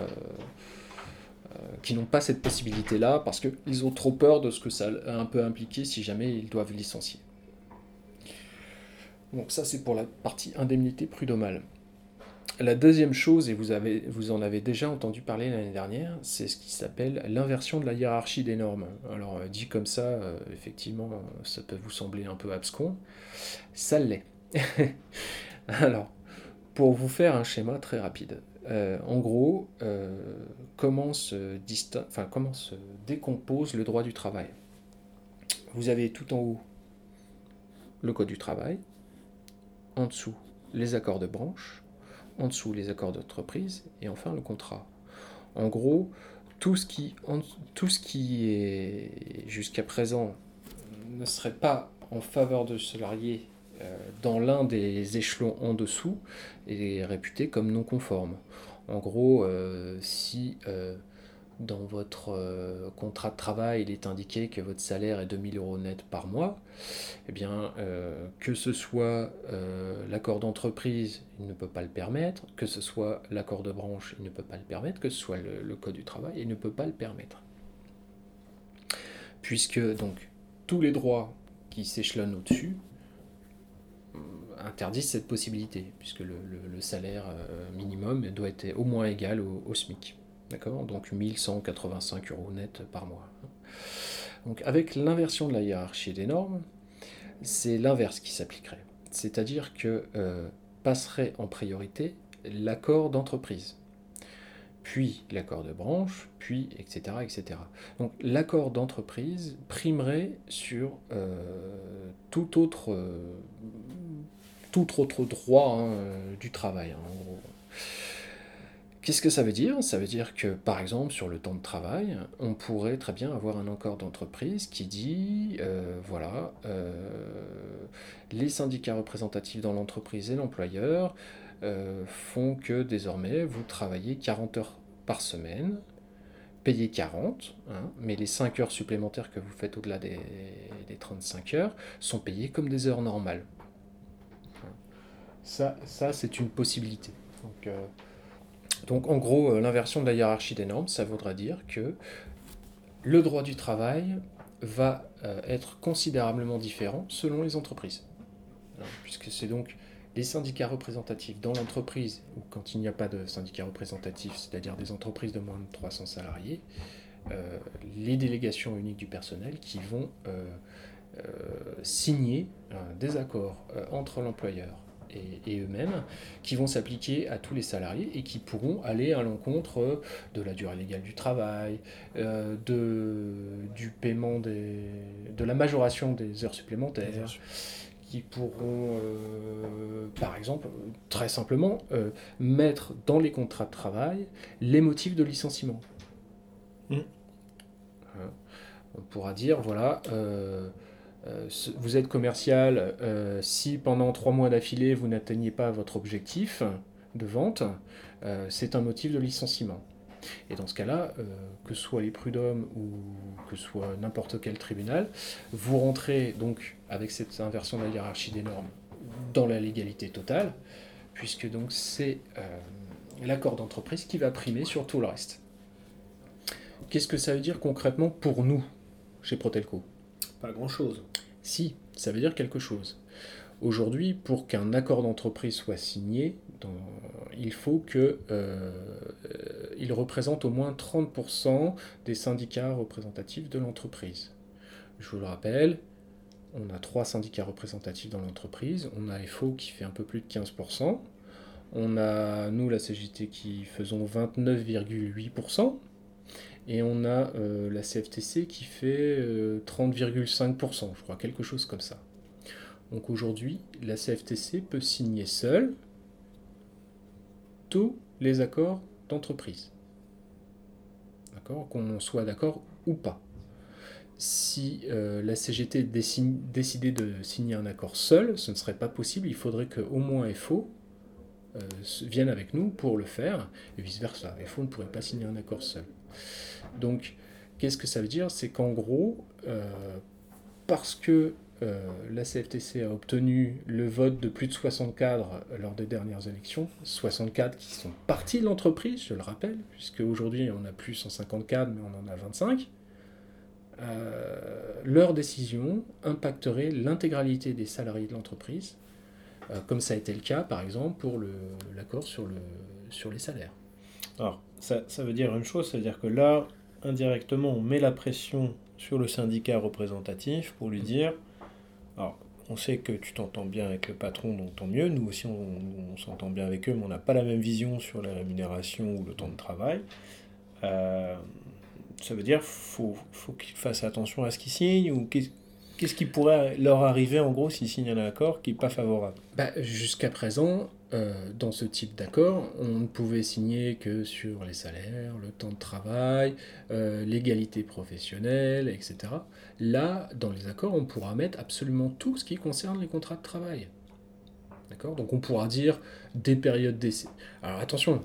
[1.83, 5.19] qui n'ont pas cette possibilité-là parce qu'ils ont trop peur de ce que ça a
[5.19, 7.19] un peu impliqué si jamais ils doivent licencier.
[9.33, 11.63] Donc ça c'est pour la partie indemnité prud'homale.
[12.61, 16.49] La deuxième chose, et vous, avez, vous en avez déjà entendu parler l'année dernière, c'est
[16.49, 18.87] ce qui s'appelle l'inversion de la hiérarchie des normes.
[19.13, 21.09] Alors euh, dit comme ça, euh, effectivement,
[21.45, 22.97] ça peut vous sembler un peu abscon.
[23.75, 24.25] Ça l'est.
[25.69, 26.11] Alors,
[26.75, 28.41] pour vous faire un schéma très rapide.
[28.69, 29.69] Euh, en gros,
[30.77, 31.59] comment, se
[32.09, 32.75] enfin, comment se
[33.07, 34.49] décompose le droit du travail?
[35.75, 36.61] Vous avez tout en haut
[38.03, 38.79] le Code du travail,
[39.99, 40.35] en dessous
[40.73, 41.83] les accords de branche,
[42.39, 44.87] en dessous les accords d'entreprise et enfin le contrat.
[45.55, 46.11] En gros,
[46.61, 47.15] tout ce qui,
[48.51, 50.35] est jusqu'à présent
[51.11, 53.49] ne serait pas en faveur de salariés
[53.81, 56.19] euh, dans l'un des échelons en dessous
[56.67, 58.37] est réputé comme non conforme.
[58.89, 60.97] En gros, euh, si euh,
[61.59, 65.79] dans votre euh, contrat de travail, il est indiqué que votre salaire est 2000 euros
[65.79, 66.59] net par mois,
[67.29, 72.45] eh bien, euh, que ce soit euh, l'accord d'entreprise, il ne peut pas le permettre,
[72.57, 75.39] que ce soit l'accord de branche, il ne peut pas le permettre, que ce soit
[75.39, 77.43] le, code du travail, il ne peut pas le permettre.
[79.43, 80.29] Puisque donc
[80.67, 81.33] tous les droits
[81.71, 82.77] qui s'échelonnent au-dessus
[84.59, 86.35] interdisent cette possibilité, puisque le,
[86.81, 87.25] salaire
[87.77, 90.18] minimum doit être au moins égal au SMIC.
[90.51, 93.29] D'accord Donc 1185 euros net par mois.
[94.47, 96.63] Donc avec l'inversion de la hiérarchie des normes,
[97.43, 98.85] c'est l'inverse qui s'appliquerait.
[99.11, 100.49] C'est-à-dire que euh,
[100.83, 103.77] passerait en priorité l'accord d'entreprise,
[104.83, 107.17] puis l'accord de branche, puis etc.
[107.23, 107.61] etc.
[107.99, 113.35] Donc l'accord d'entreprise primerait sur euh, tout, autre, euh,
[114.73, 115.97] tout autre droit hein,
[116.41, 117.39] du travail, hein.
[119.09, 119.83] Qu'est-ce que ça veut dire?
[119.83, 123.35] Ça veut dire que, par exemple, sur le temps de travail, on pourrait très bien
[123.35, 126.93] avoir un accord d'entreprise qui dit, euh, voilà, euh,
[128.33, 131.15] les syndicats représentatifs dans l'entreprise et l'employeur
[131.63, 135.79] euh, font que désormais, vous travaillez 40 heures par semaine,
[136.63, 140.21] payez 40, hein, mais les 5 heures supplémentaires que vous faites au-delà des,
[140.87, 143.47] des, 35 heures sont payées comme des heures normales.
[145.45, 147.11] Ça, ça c'est une possibilité.
[147.43, 147.73] Donc,
[148.87, 151.95] donc en gros, euh, l'inversion de la hiérarchie des normes, ça voudra dire que
[153.03, 154.19] le droit du travail
[154.61, 158.05] va euh, être considérablement différent selon les entreprises.
[159.03, 159.77] puisque c'est donc
[160.15, 164.77] les syndicats représentatifs dans l'entreprise, ou quand il n'y a pas de syndicats représentatifs, c'est-à-dire
[164.77, 166.61] des entreprises de moins de 300 salariés,
[167.31, 167.59] euh,
[167.97, 170.09] les délégations uniques du personnel qui vont
[171.83, 172.47] signer
[173.01, 173.57] des accords
[173.91, 174.77] entre l'employeur
[175.47, 176.03] et, eux-mêmes,
[176.43, 180.01] qui vont s'appliquer à tous les salariés et qui pourront aller à l'encontre
[180.35, 181.79] de la durée légale du travail,
[182.17, 183.33] euh, de,
[183.75, 184.81] du paiement des,
[185.37, 187.29] de la majoration des heures supplémentaires,
[188.09, 190.69] qui pourront, euh, par exemple,
[191.11, 194.27] très simplement, euh, mettre dans les contrats de travail
[194.61, 195.81] les motifs de licenciement.
[196.89, 196.97] Mmh.
[198.17, 198.31] Hein.
[198.97, 200.01] On pourra dire, voilà,
[201.79, 206.63] vous êtes commercial, euh, si pendant trois mois d'affilée vous n'atteignez pas votre objectif
[207.15, 207.63] de vente,
[208.25, 209.83] euh, c'est un motif de licenciement.
[210.51, 211.15] Et dans ce cas-là,
[211.65, 212.91] que ce soit les prud'hommes ou
[213.49, 215.09] que ce soit n'importe quel tribunal,
[215.53, 218.67] vous rentrez donc avec cette inversion de la hiérarchie des normes
[219.33, 220.53] dans la légalité totale,
[221.15, 222.19] puisque donc c'est
[223.23, 225.41] l'accord d'entreprise qui va primer sur tout le reste.
[226.91, 228.65] Qu'est-ce que ça veut dire concrètement pour nous
[229.23, 229.85] chez Protelco?
[230.41, 231.03] Pas grand-chose.
[231.43, 232.99] Si, ça veut dire quelque chose.
[233.61, 236.37] Aujourd'hui, pour qu'un accord d'entreprise soit signé,
[237.37, 238.73] il faut qu'il euh,
[239.91, 241.75] représente au moins 30%
[242.05, 244.33] des syndicats représentatifs de l'entreprise.
[245.01, 245.79] Je vous le rappelle,
[246.55, 248.91] on a trois syndicats représentatifs dans l'entreprise.
[248.97, 250.99] On a FO qui fait un peu plus de 15%.
[251.73, 255.75] On a, nous, la CGT, qui faisons 29,8%.
[256.69, 259.19] Et on a euh, la CFTC qui fait
[259.67, 261.99] 30,5%, euh, je crois, quelque chose comme ça.
[262.93, 265.73] Donc aujourd'hui, la CFTC peut signer seule
[267.71, 269.73] tous les accords d'entreprise.
[271.35, 271.69] D'accord?
[271.71, 273.19] Qu'on soit d'accord ou pas.
[274.19, 279.27] Si euh, la CGT décidait de signer un accord seul, ce ne serait pas possible.
[279.27, 280.71] Il faudrait qu'au moins FO
[282.03, 284.37] vienne avec nous pour le faire, et vice-versa.
[284.47, 285.85] FO ne pourrait pas signer un accord seul.
[286.81, 287.17] Donc,
[287.59, 288.31] qu'est-ce que ça veut dire?
[288.31, 289.65] C'est qu'en gros, euh,
[290.67, 295.75] parce que euh, la CFTC a obtenu le vote de plus de 60 cadres lors
[295.75, 300.61] des dernières élections, 64 qui sont partis de l'entreprise, je le rappelle, puisque aujourd'hui on
[300.61, 302.69] n'a plus 150 cadres, mais on en a 25,
[304.85, 308.77] leur décision impacterait l'intégralité des salariés de l'entreprise,
[309.67, 311.21] comme ça a été le cas par exemple pour
[311.77, 312.29] l'accord sur
[313.11, 313.53] les salaires.
[314.19, 316.47] Alors, ça, ça veut dire une chose, c'est-à-dire que là,
[316.83, 321.13] indirectement, on met la pression sur le syndicat représentatif pour lui dire,
[321.97, 322.17] alors
[322.51, 325.97] on sait que tu t'entends bien avec le patron, donc tant mieux, nous aussi on,
[325.99, 329.05] s'entend bien avec eux, mais on n'a pas la même vision sur la rémunération ou
[329.05, 329.81] le temps de travail.
[330.65, 331.17] Euh,
[332.01, 335.95] ça veut dire qu'il faut, faut qu'ils fassent attention à ce qu'ils signent ou qu'est-ce
[335.95, 339.17] qui pourrait leur arriver en gros s'ils signent un accord qui n'est pas favorable?
[339.37, 344.55] Bah, Jusqu'à présent, euh, dans ce type d'accord, on ne pouvait signer que sur les
[344.55, 346.35] salaires, le temps de travail,
[346.71, 348.97] euh, l'égalité professionnelle, etc.
[349.61, 353.23] Là, dans les accords, on pourra mettre absolument tout ce qui concerne les contrats de
[353.23, 353.69] travail.
[354.71, 354.95] D'accord?
[354.95, 355.79] Donc on pourra dire
[356.15, 357.09] des périodes d'essai.
[357.43, 358.03] Alors attention,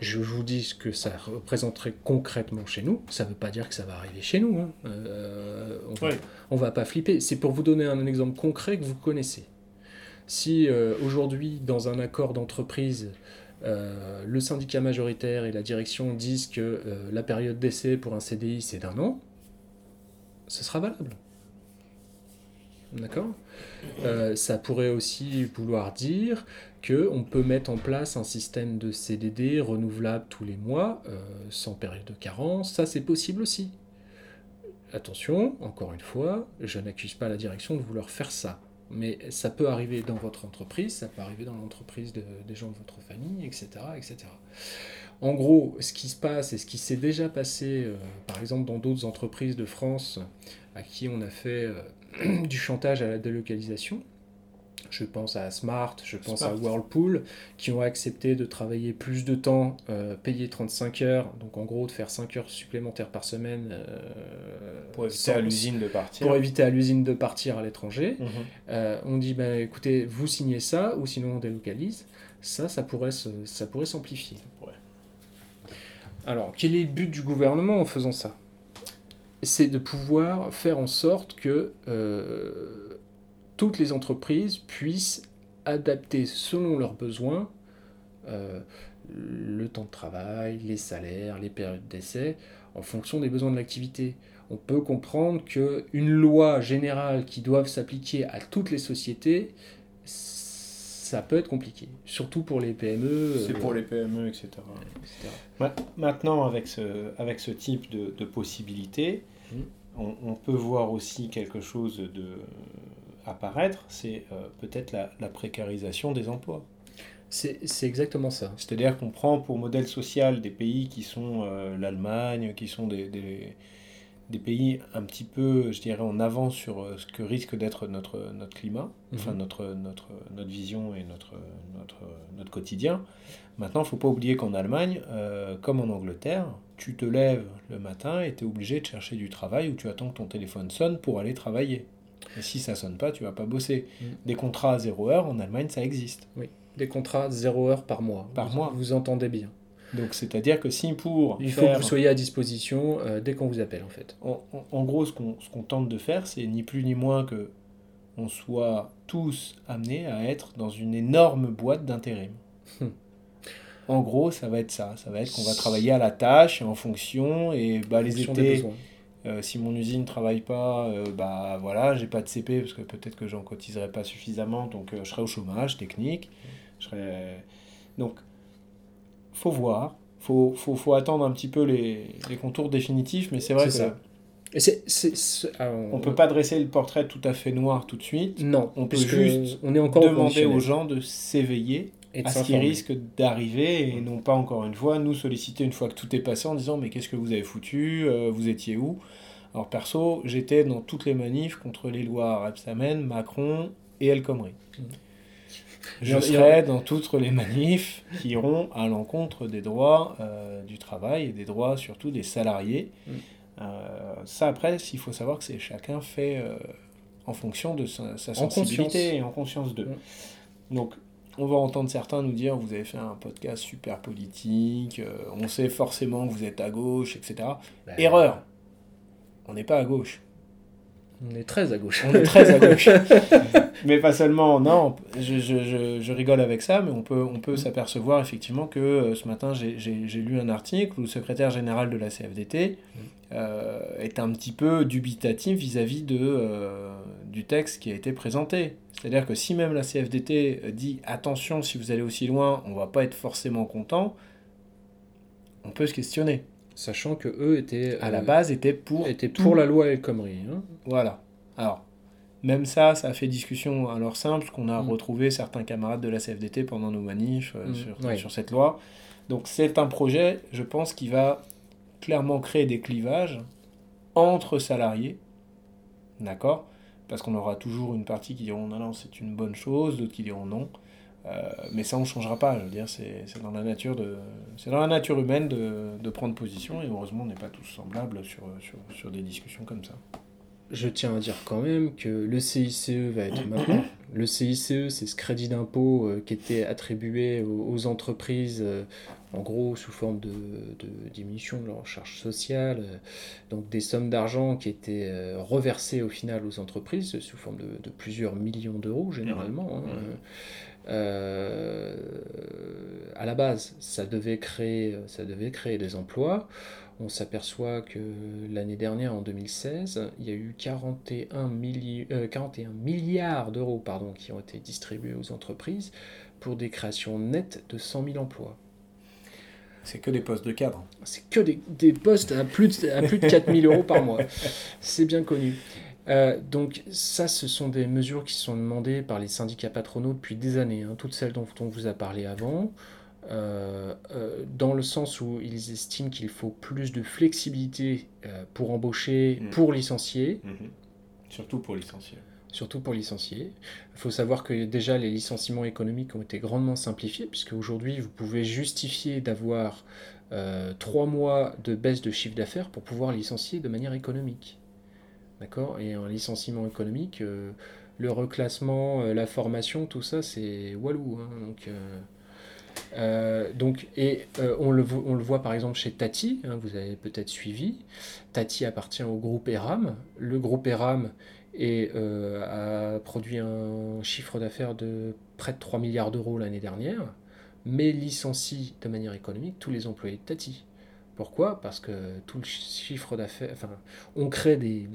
[0.00, 3.02] je vous dis ce que ça représenterait concrètement chez nous.
[3.10, 4.58] Ça ne veut pas dire que ça va arriver chez nous.
[4.60, 4.70] Hein.
[4.86, 5.78] Euh,
[6.50, 7.20] on ne va pas flipper.
[7.20, 9.46] C'est pour vous donner un exemple concret que vous connaissez.
[10.26, 13.10] Si euh, aujourd'hui, dans un accord d'entreprise,
[13.62, 18.20] euh, le syndicat majoritaire et la direction disent que euh, la période d'essai pour un
[18.20, 19.20] CDI c'est d'un an,
[20.48, 21.10] ce sera valable.
[22.92, 23.34] D'accord?
[24.36, 26.46] Ça pourrait aussi vouloir dire
[26.86, 31.02] qu'on peut mettre en place un système de CDD renouvelable tous les mois,
[31.50, 32.72] sans période de carence.
[32.72, 33.70] Ça, c'est possible aussi.
[34.92, 38.60] Attention, encore une fois, je n'accuse pas la direction de vouloir faire ça.
[38.90, 42.76] Mais ça peut arriver dans votre entreprise, ça peut arriver dans l'entreprise des gens de
[42.76, 44.26] votre famille, etc., etc.
[45.20, 48.66] En gros, ce qui se passe et ce qui s'est déjà passé, euh, par exemple,
[48.66, 50.20] dans d'autres entreprises de France
[50.74, 54.02] à qui on a fait euh, du chantage à la délocalisation,
[54.90, 57.24] je pense à Smart, je pense à Whirlpool,
[57.56, 61.86] qui ont accepté de travailler plus de temps, euh, payer 35 heures, donc en gros
[61.86, 63.68] de faire 5 heures supplémentaires par semaine.
[63.72, 66.26] Euh, pour éviter à l'usine de partir.
[66.26, 68.16] Pour éviter à l'usine de partir à l'étranger.
[68.18, 68.28] Mhm.
[68.70, 72.06] Euh, on dit, bah, écoutez, vous signez ça, ou sinon on délocalise.
[72.40, 74.38] Ça, ça pourrait, ça pourrait s'amplifier.
[76.26, 78.34] Alors, quel est le but du gouvernement en faisant ça?
[79.42, 81.72] C'est de pouvoir faire en sorte que
[83.56, 85.22] toutes les entreprises puissent
[85.64, 87.48] adapter selon leurs besoins
[88.28, 88.60] euh,
[89.14, 92.36] le temps de travail, les salaires, les périodes d'essai,
[92.74, 94.14] en fonction des besoins de l'activité.
[94.50, 99.50] On peut comprendre qu'une loi générale qui doit s'appliquer à toutes les sociétés,
[100.04, 103.44] ça peut être compliqué, surtout pour les PME.
[103.46, 104.48] C'est pour les PME, etc.
[105.96, 109.56] Maintenant, avec ce, avec ce type de, de possibilités, mmh.
[109.98, 112.38] on, on, peut voir aussi quelque chose de,
[113.26, 116.64] apparaître, c'est euh, peut-être la, précarisation des emplois.
[117.30, 118.52] C'est exactement ça.
[118.56, 123.08] C'est-à-dire qu'on prend pour modèle social des pays qui sont euh, l'Allemagne, qui sont des,
[123.08, 127.88] des, pays un petit peu, je dirais, en avance sur euh, ce que risque d'être
[127.88, 129.18] notre, notre climat, mhm.
[129.18, 131.32] enfin notre, notre, notre vision et notre,
[131.76, 131.96] notre,
[132.36, 133.02] notre quotidien.
[133.58, 135.00] Maintenant, il ne faut pas oublier qu'en Allemagne,
[135.62, 139.28] comme en Angleterre, tu te lèves le matin et tu es obligé de chercher du
[139.28, 141.86] travail ou tu attends que ton téléphone sonne pour aller travailler.
[142.38, 143.86] Et si ça sonne pas, tu vas pas bosser.
[144.00, 144.04] Mm.
[144.26, 146.28] Des contrats à 0 heure, en Allemagne, ça existe.
[146.36, 148.28] Oui, des contrats 0 heure par mois.
[148.34, 148.72] Par mois.
[148.74, 149.50] Vous entendez bien.
[149.92, 151.38] Donc c'est-à-dire que si pour...
[151.40, 154.16] Il faut que vous soyez à disposition euh, dès qu'on vous appelle en fait.
[154.22, 157.50] En, gros, ce qu'on tente de faire, c'est ni plus ni moins que
[158.16, 162.30] on soit tous amenés à être dans une énorme boîte d'intérim.
[162.80, 162.86] Hmm.
[163.86, 164.94] En gros, ça va être ça.
[164.96, 168.64] Ça va être qu'on va travailler à la tâche en fonction et bah, les étés,
[169.26, 172.74] euh, si mon usine ne travaille pas, euh, bah voilà, j'ai pas de CP parce
[172.74, 176.30] que peut-être que j'en cotiserai pas suffisamment, donc euh, je serai au chômage technique.
[176.78, 177.38] Je serai...
[177.96, 178.18] Donc,
[179.32, 183.54] faut voir, faut, faut, faut attendre un petit peu les, les contours définitifs, mais c'est
[183.54, 183.70] vrai que.
[183.70, 183.96] Ça.
[185.92, 188.40] on peut pas dresser le portrait tout à fait noir tout de suite.
[188.40, 192.56] Non, on peut juste on est encore demander aux gens de s'éveiller à ce qui
[192.56, 196.20] risque d'arriver et non pas encore une fois nous solliciter une fois que tout est
[196.20, 198.98] passé en disant mais qu'est-ce que vous avez foutu, euh, vous étiez où?
[199.54, 204.52] Alors perso, j'étais dans toutes les manifs contre les lois Rebsamen, Macron et El Khomri.
[204.78, 204.82] Mmh.
[206.00, 211.24] Je serai dans toutes les manifs qui iront à l'encontre des droits euh, du travail
[211.26, 212.90] et des droits surtout des salariés.
[213.06, 213.12] Mmh.
[213.60, 216.42] Euh, ça après, il faut savoir que c'est chacun fait
[217.26, 219.90] en fonction de sa, sensibilité et en conscience d'eux.
[220.70, 220.74] Mmh.
[220.74, 220.94] Donc
[221.38, 225.48] on va entendre certains nous dire vous avez fait un podcast super politique, euh, on
[225.48, 227.48] sait forcément que vous êtes à gauche, etc.
[227.86, 228.42] Ben Erreur.
[229.46, 230.20] On n'est pas à gauche.
[231.30, 232.04] On est très à gauche.
[232.08, 232.88] On est très à gauche.
[233.84, 237.56] mais pas seulement, non, je, je, je, rigole avec ça, mais on peut, on peut
[237.56, 241.96] s'apercevoir effectivement que euh, ce matin, j'ai lu un article où le secrétaire général de
[241.96, 242.78] la CFDT
[243.32, 246.92] euh, est un petit peu dubitatif vis-à-vis de, euh,
[247.26, 248.76] du texte qui a été présenté.
[249.04, 252.86] C'est-à-dire que si même la CFDT dit attention, si vous allez aussi loin, on va
[252.86, 254.16] pas être forcément content,
[255.62, 256.44] on peut se questionner.
[256.74, 257.98] Sachant que eux étaient.
[258.00, 259.06] À la base, étaient pour.
[259.06, 260.38] Étaient pour la loi El Khomri.
[260.50, 260.62] Hein.
[260.86, 261.20] Voilà.
[261.58, 261.84] Alors,
[262.42, 264.88] même ça, ça a fait discussion alors simple qu'on a mm.
[264.88, 267.74] retrouvé certains camarades de la CFDT pendant nos manifs euh, mm.
[267.74, 268.80] sur, sur cette loi.
[269.28, 271.42] Donc, c'est un projet, je pense, qui va
[272.00, 273.42] clairement créer des clivages
[274.14, 275.18] entre salariés.
[276.20, 276.64] D'accord?
[277.08, 280.12] Parce qu'on aura toujours une partie qui diront non, non, c'est une bonne chose, d'autres
[280.12, 280.68] qui diront non.
[281.26, 282.58] Euh, mais ça, on ne changera pas.
[282.58, 284.16] Je veux dire, c'est dans la nature de,
[284.56, 286.82] c'est dans la nature humaine de, de, prendre position.
[286.82, 289.94] Et heureusement, on n'est pas tous semblables sur, sur, sur, des discussions comme ça.
[290.70, 293.84] Je tiens à dire quand même que le CICE va être maintenant.
[294.12, 298.84] Le CICE, c'est ce crédit d'impôt euh, qui était attribué aux, entreprises, euh,
[299.34, 303.00] en gros sous forme de, de, diminution de leur charge sociale,
[303.50, 307.90] donc des sommes d'argent qui étaient reversées au final aux entreprises sous forme de, de
[307.90, 309.78] plusieurs millions d'euros généralement.
[309.78, 309.82] Hein.
[309.86, 310.16] Mmh.
[310.88, 311.96] Euh,
[313.16, 316.48] à la base, ça devait créer, ça devait créer des emplois.
[317.00, 317.98] On s'aperçoit que
[318.50, 321.50] l'année dernière, en 2016, il y a eu 41,
[322.30, 325.90] 41 euh, milliards d'euros pardon, qui ont été distribués aux entreprises
[326.38, 328.56] pour des créations nettes de 100 000 emplois.
[329.84, 330.84] C'est que des postes de cadre.
[331.04, 334.02] C'est que des, des, postes à plus de, à plus de 4 000 euros par
[334.02, 334.20] mois.
[334.80, 335.54] C'est bien connu.
[336.08, 340.36] Euh, donc ça, ce sont des mesures qui sont demandées par les syndicats patronaux depuis
[340.36, 342.72] des années, hein, toutes celles dont on vous a parlé avant,
[343.30, 348.08] euh, euh, dans le sens où ils estiment qu'il faut plus de flexibilité
[348.52, 349.50] pour embaucher, mmh.
[349.50, 350.40] pour licencier.
[350.44, 350.66] Mmh.
[351.30, 352.18] Surtout pour licencier.
[352.54, 353.50] Surtout pour licencier.
[353.94, 358.08] Il faut savoir que déjà les licenciements économiques ont été grandement simplifiés, puisque aujourd'hui vous
[358.08, 359.84] pouvez justifier d'avoir
[360.78, 364.58] trois mois de baisse de chiffre d'affaires pour pouvoir licencier de manière économique.
[365.40, 365.80] D'accord?
[365.80, 367.50] Et un licenciement économique, euh,
[367.98, 371.18] le reclassement, euh, la formation, tout ça, c'est walou.
[371.20, 371.68] Hein, donc,
[372.96, 373.50] euh,
[373.96, 374.26] et
[374.58, 377.76] on, le, on, le, voit par exemple chez Tati, hein, vous avez peut-être suivi.
[378.32, 379.96] Tati appartient au groupe ERAM.
[380.18, 381.10] Le groupe ERAM
[381.56, 387.12] et, a produit un chiffre d'affaires de près de 3 milliards d'euros l'année dernière,
[387.66, 390.64] mais licencie de manière économique tous les employés de Tati.
[391.16, 391.60] Pourquoi?
[391.60, 393.70] Parce que tout le chiffre d'affaires, enfin,
[394.16, 394.88] on crée des,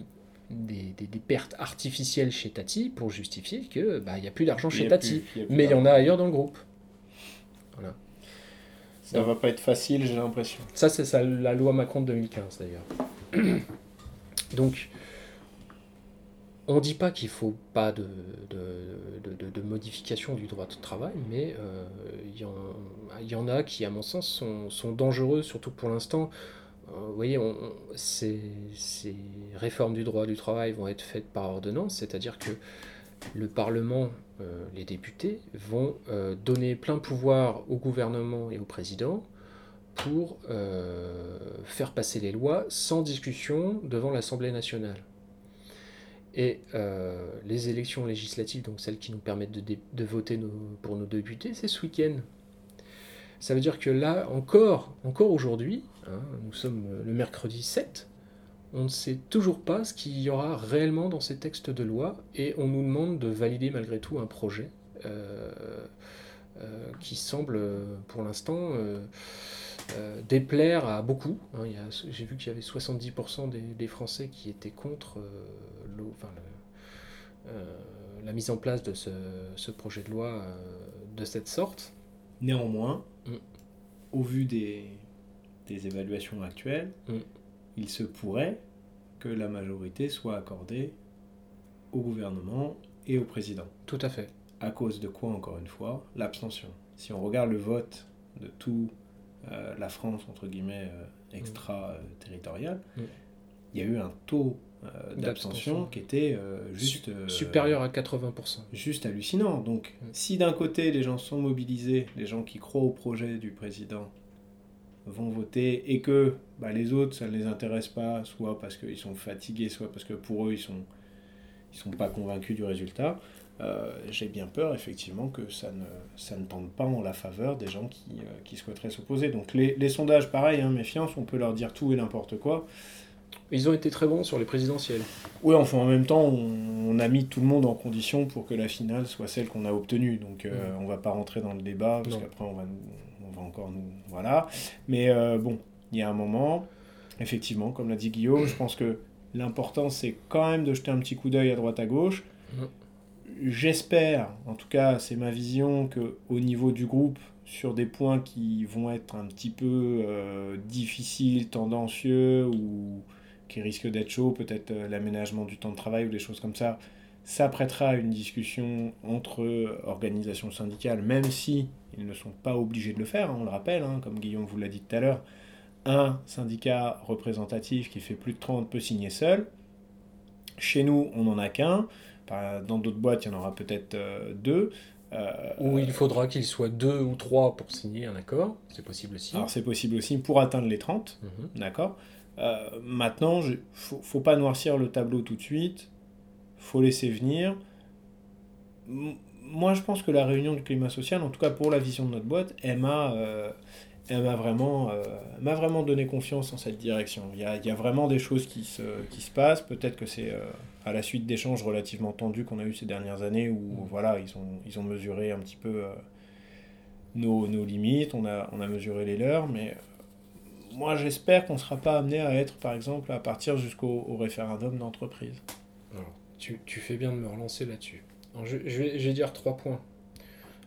[0.49, 4.87] des, pertes artificielles chez Tati pour justifier que bah, il n'y a plus d'argent chez
[4.87, 5.23] Tati.
[5.49, 6.57] mais il y en a ailleurs dans le groupe.
[7.75, 7.95] Voilà.
[9.03, 10.59] Ça ne va pas être facile, j'ai l'impression.
[10.73, 13.59] Ça, c'est la loi Macron de 2015 d'ailleurs.
[14.55, 14.89] Donc,
[16.69, 18.05] on ne dit pas qu'il ne faut pas de,
[19.63, 21.83] modification du droit de travail, mais euh,
[23.19, 26.29] il y, en a qui, à mon sens, sont, sont dangereux, surtout pour l'instant.
[26.89, 27.39] Euh, vous voyez,
[27.95, 28.39] ces,
[29.55, 32.51] réformes du droit du travail vont être faites par ordonnance, c'est-à-dire que
[33.33, 35.95] le Parlement, euh, les députés, vont
[36.45, 39.23] donner plein pouvoir au gouvernement et au président
[39.95, 40.37] pour
[41.65, 44.97] faire passer les lois sans discussion devant l'Assemblée nationale.
[46.35, 46.61] Et
[47.45, 50.39] les élections législatives, donc celles qui nous permettent de, voter
[50.81, 52.17] pour nos députés, c'est ce week-end.
[53.39, 58.07] Ça veut dire que là, encore, encore aujourd'hui, Hein, nous sommes le mercredi 7.
[58.73, 62.17] On ne sait toujours pas ce qu'il y aura réellement dans ces textes de loi
[62.35, 64.69] et on nous demande de valider malgré tout un projet
[65.05, 65.51] euh,
[66.61, 67.59] euh, qui semble
[68.07, 68.73] pour l'instant
[69.97, 71.37] euh, déplaire à beaucoup.
[71.53, 71.65] Hein.
[72.09, 75.19] J'ai vu qu'il y avait 70% des, Français qui étaient contre
[78.23, 80.45] la mise en place de ce, projet de loi
[81.15, 81.93] de cette sorte.
[82.41, 83.35] Néanmoins, mm.
[84.13, 84.85] au vu des,
[85.67, 87.17] des évaluations actuelles, mm.
[87.77, 88.59] il se pourrait
[89.19, 90.93] que la majorité soit accordée
[91.91, 93.65] au gouvernement et au président.
[93.85, 94.29] Tout à fait.
[94.59, 96.05] À cause de quoi, encore une fois?
[96.15, 96.69] L'abstention.
[96.95, 98.07] Si on regarde le vote
[98.41, 98.89] de tout
[99.51, 103.01] euh, la France, entre guillemets, euh, extra-territorial, mm.
[103.73, 106.37] il y a eu un taux euh, d'abstention qui était
[106.73, 107.09] juste...
[107.27, 108.59] supérieur à 80%.
[108.73, 109.61] Juste hallucinant.
[109.61, 110.05] Donc, mm.
[110.13, 114.11] si d'un côté, les gens sont mobilisés, les gens qui croient au projet du président
[115.05, 118.97] vont voter et que bah, les autres, ça ne les intéresse pas, soit parce qu'ils
[118.97, 120.83] sont fatigués, soit parce que pour eux, ils sont,
[121.73, 123.19] ils sont pas convaincus du résultat,
[123.61, 125.83] euh, j'ai bien peur effectivement que ça ne,
[126.15, 129.29] ça ne tente pas en la faveur des gens qui, euh, qui souhaiteraient s'opposer.
[129.29, 132.65] Donc les, les, sondages, pareil, hein, méfiance, on peut leur dire tout et n'importe quoi.
[133.51, 135.01] Ils ont été très bons sur les présidentielles.
[135.43, 138.53] Oui, enfin en même temps, on, a mis tout le monde en condition pour que
[138.53, 140.17] la finale soit celle qu'on a obtenue.
[140.17, 142.63] Donc on euh, ne on va pas rentrer dans le débat, parce qu'après on va,
[143.27, 143.83] on va encore nous...
[144.09, 144.47] Voilà.
[144.87, 145.59] Mais euh, bon,
[145.91, 146.67] il y a un moment,
[147.19, 148.99] effectivement, comme l'a dit Guillaume, je pense que
[149.33, 152.23] l'important c'est quand même de jeter un petit coup d'œil à droite à gauche.
[153.41, 158.65] J'espère, en tout cas c'est ma vision, qu'au niveau du groupe, sur des points qui
[158.65, 163.01] vont être un petit peu euh, difficiles, tendancieux ou
[163.47, 166.53] qui risquent d'être chauds, peut-être euh, l'aménagement du temps de travail ou des choses comme
[166.53, 166.77] ça,
[167.23, 171.67] ça prêtera à une discussion entre organisations syndicales, même si
[171.97, 174.45] ils ne sont pas obligés de le faire, hein, on le rappelle, hein, comme Guillaume
[174.45, 175.23] vous l'a dit tout à l'heure,
[175.85, 179.47] un syndicat représentatif qui fait plus de 30 peut signer seul.
[180.57, 181.87] Chez nous, on n'en a qu'un.
[182.67, 184.71] Dans d'autres boîtes, il y en aura peut-être euh, deux.
[185.11, 189.15] Euh, ou il faudra qu'il soit deux ou trois pour signer un accord, c'est possible
[189.15, 189.35] aussi.
[189.35, 191.49] Alors c'est possible aussi pour atteindre les 30, mhm.
[191.55, 191.97] d'accord
[192.37, 195.89] euh, Maintenant, il faut, faut pas noircir le tableau tout de suite,
[196.59, 197.55] faut laisser venir.
[198.87, 202.05] moi, je pense que la réunion du climat social, en tout cas pour la vision
[202.05, 203.49] de notre boîte, elle m'a euh,
[204.09, 205.03] elle m'a vraiment, euh,
[205.39, 207.23] m'a vraiment donné confiance en cette direction.
[207.33, 208.81] Il y a, il y a vraiment des choses qui se,
[209.11, 209.61] qui se passent.
[209.61, 210.39] Peut-être que c'est euh,
[210.85, 213.87] à la suite d'échanges relativement tendus qu'on a eu ces dernières années où mm.
[213.89, 215.93] voilà, ils, ont, ils ont mesuré un petit peu euh,
[217.15, 219.77] nos, nos, limites, on a, on a mesuré les leurs, mais
[220.73, 224.77] moi j'espère qu'on ne sera pas amené à être, par exemple, à partir jusqu'au référendum
[224.77, 225.41] d'entreprise.
[226.39, 228.01] Tu, tu, fais bien de me relancer là-dessus.
[228.45, 229.81] Je, je, vais, je vais dire trois points.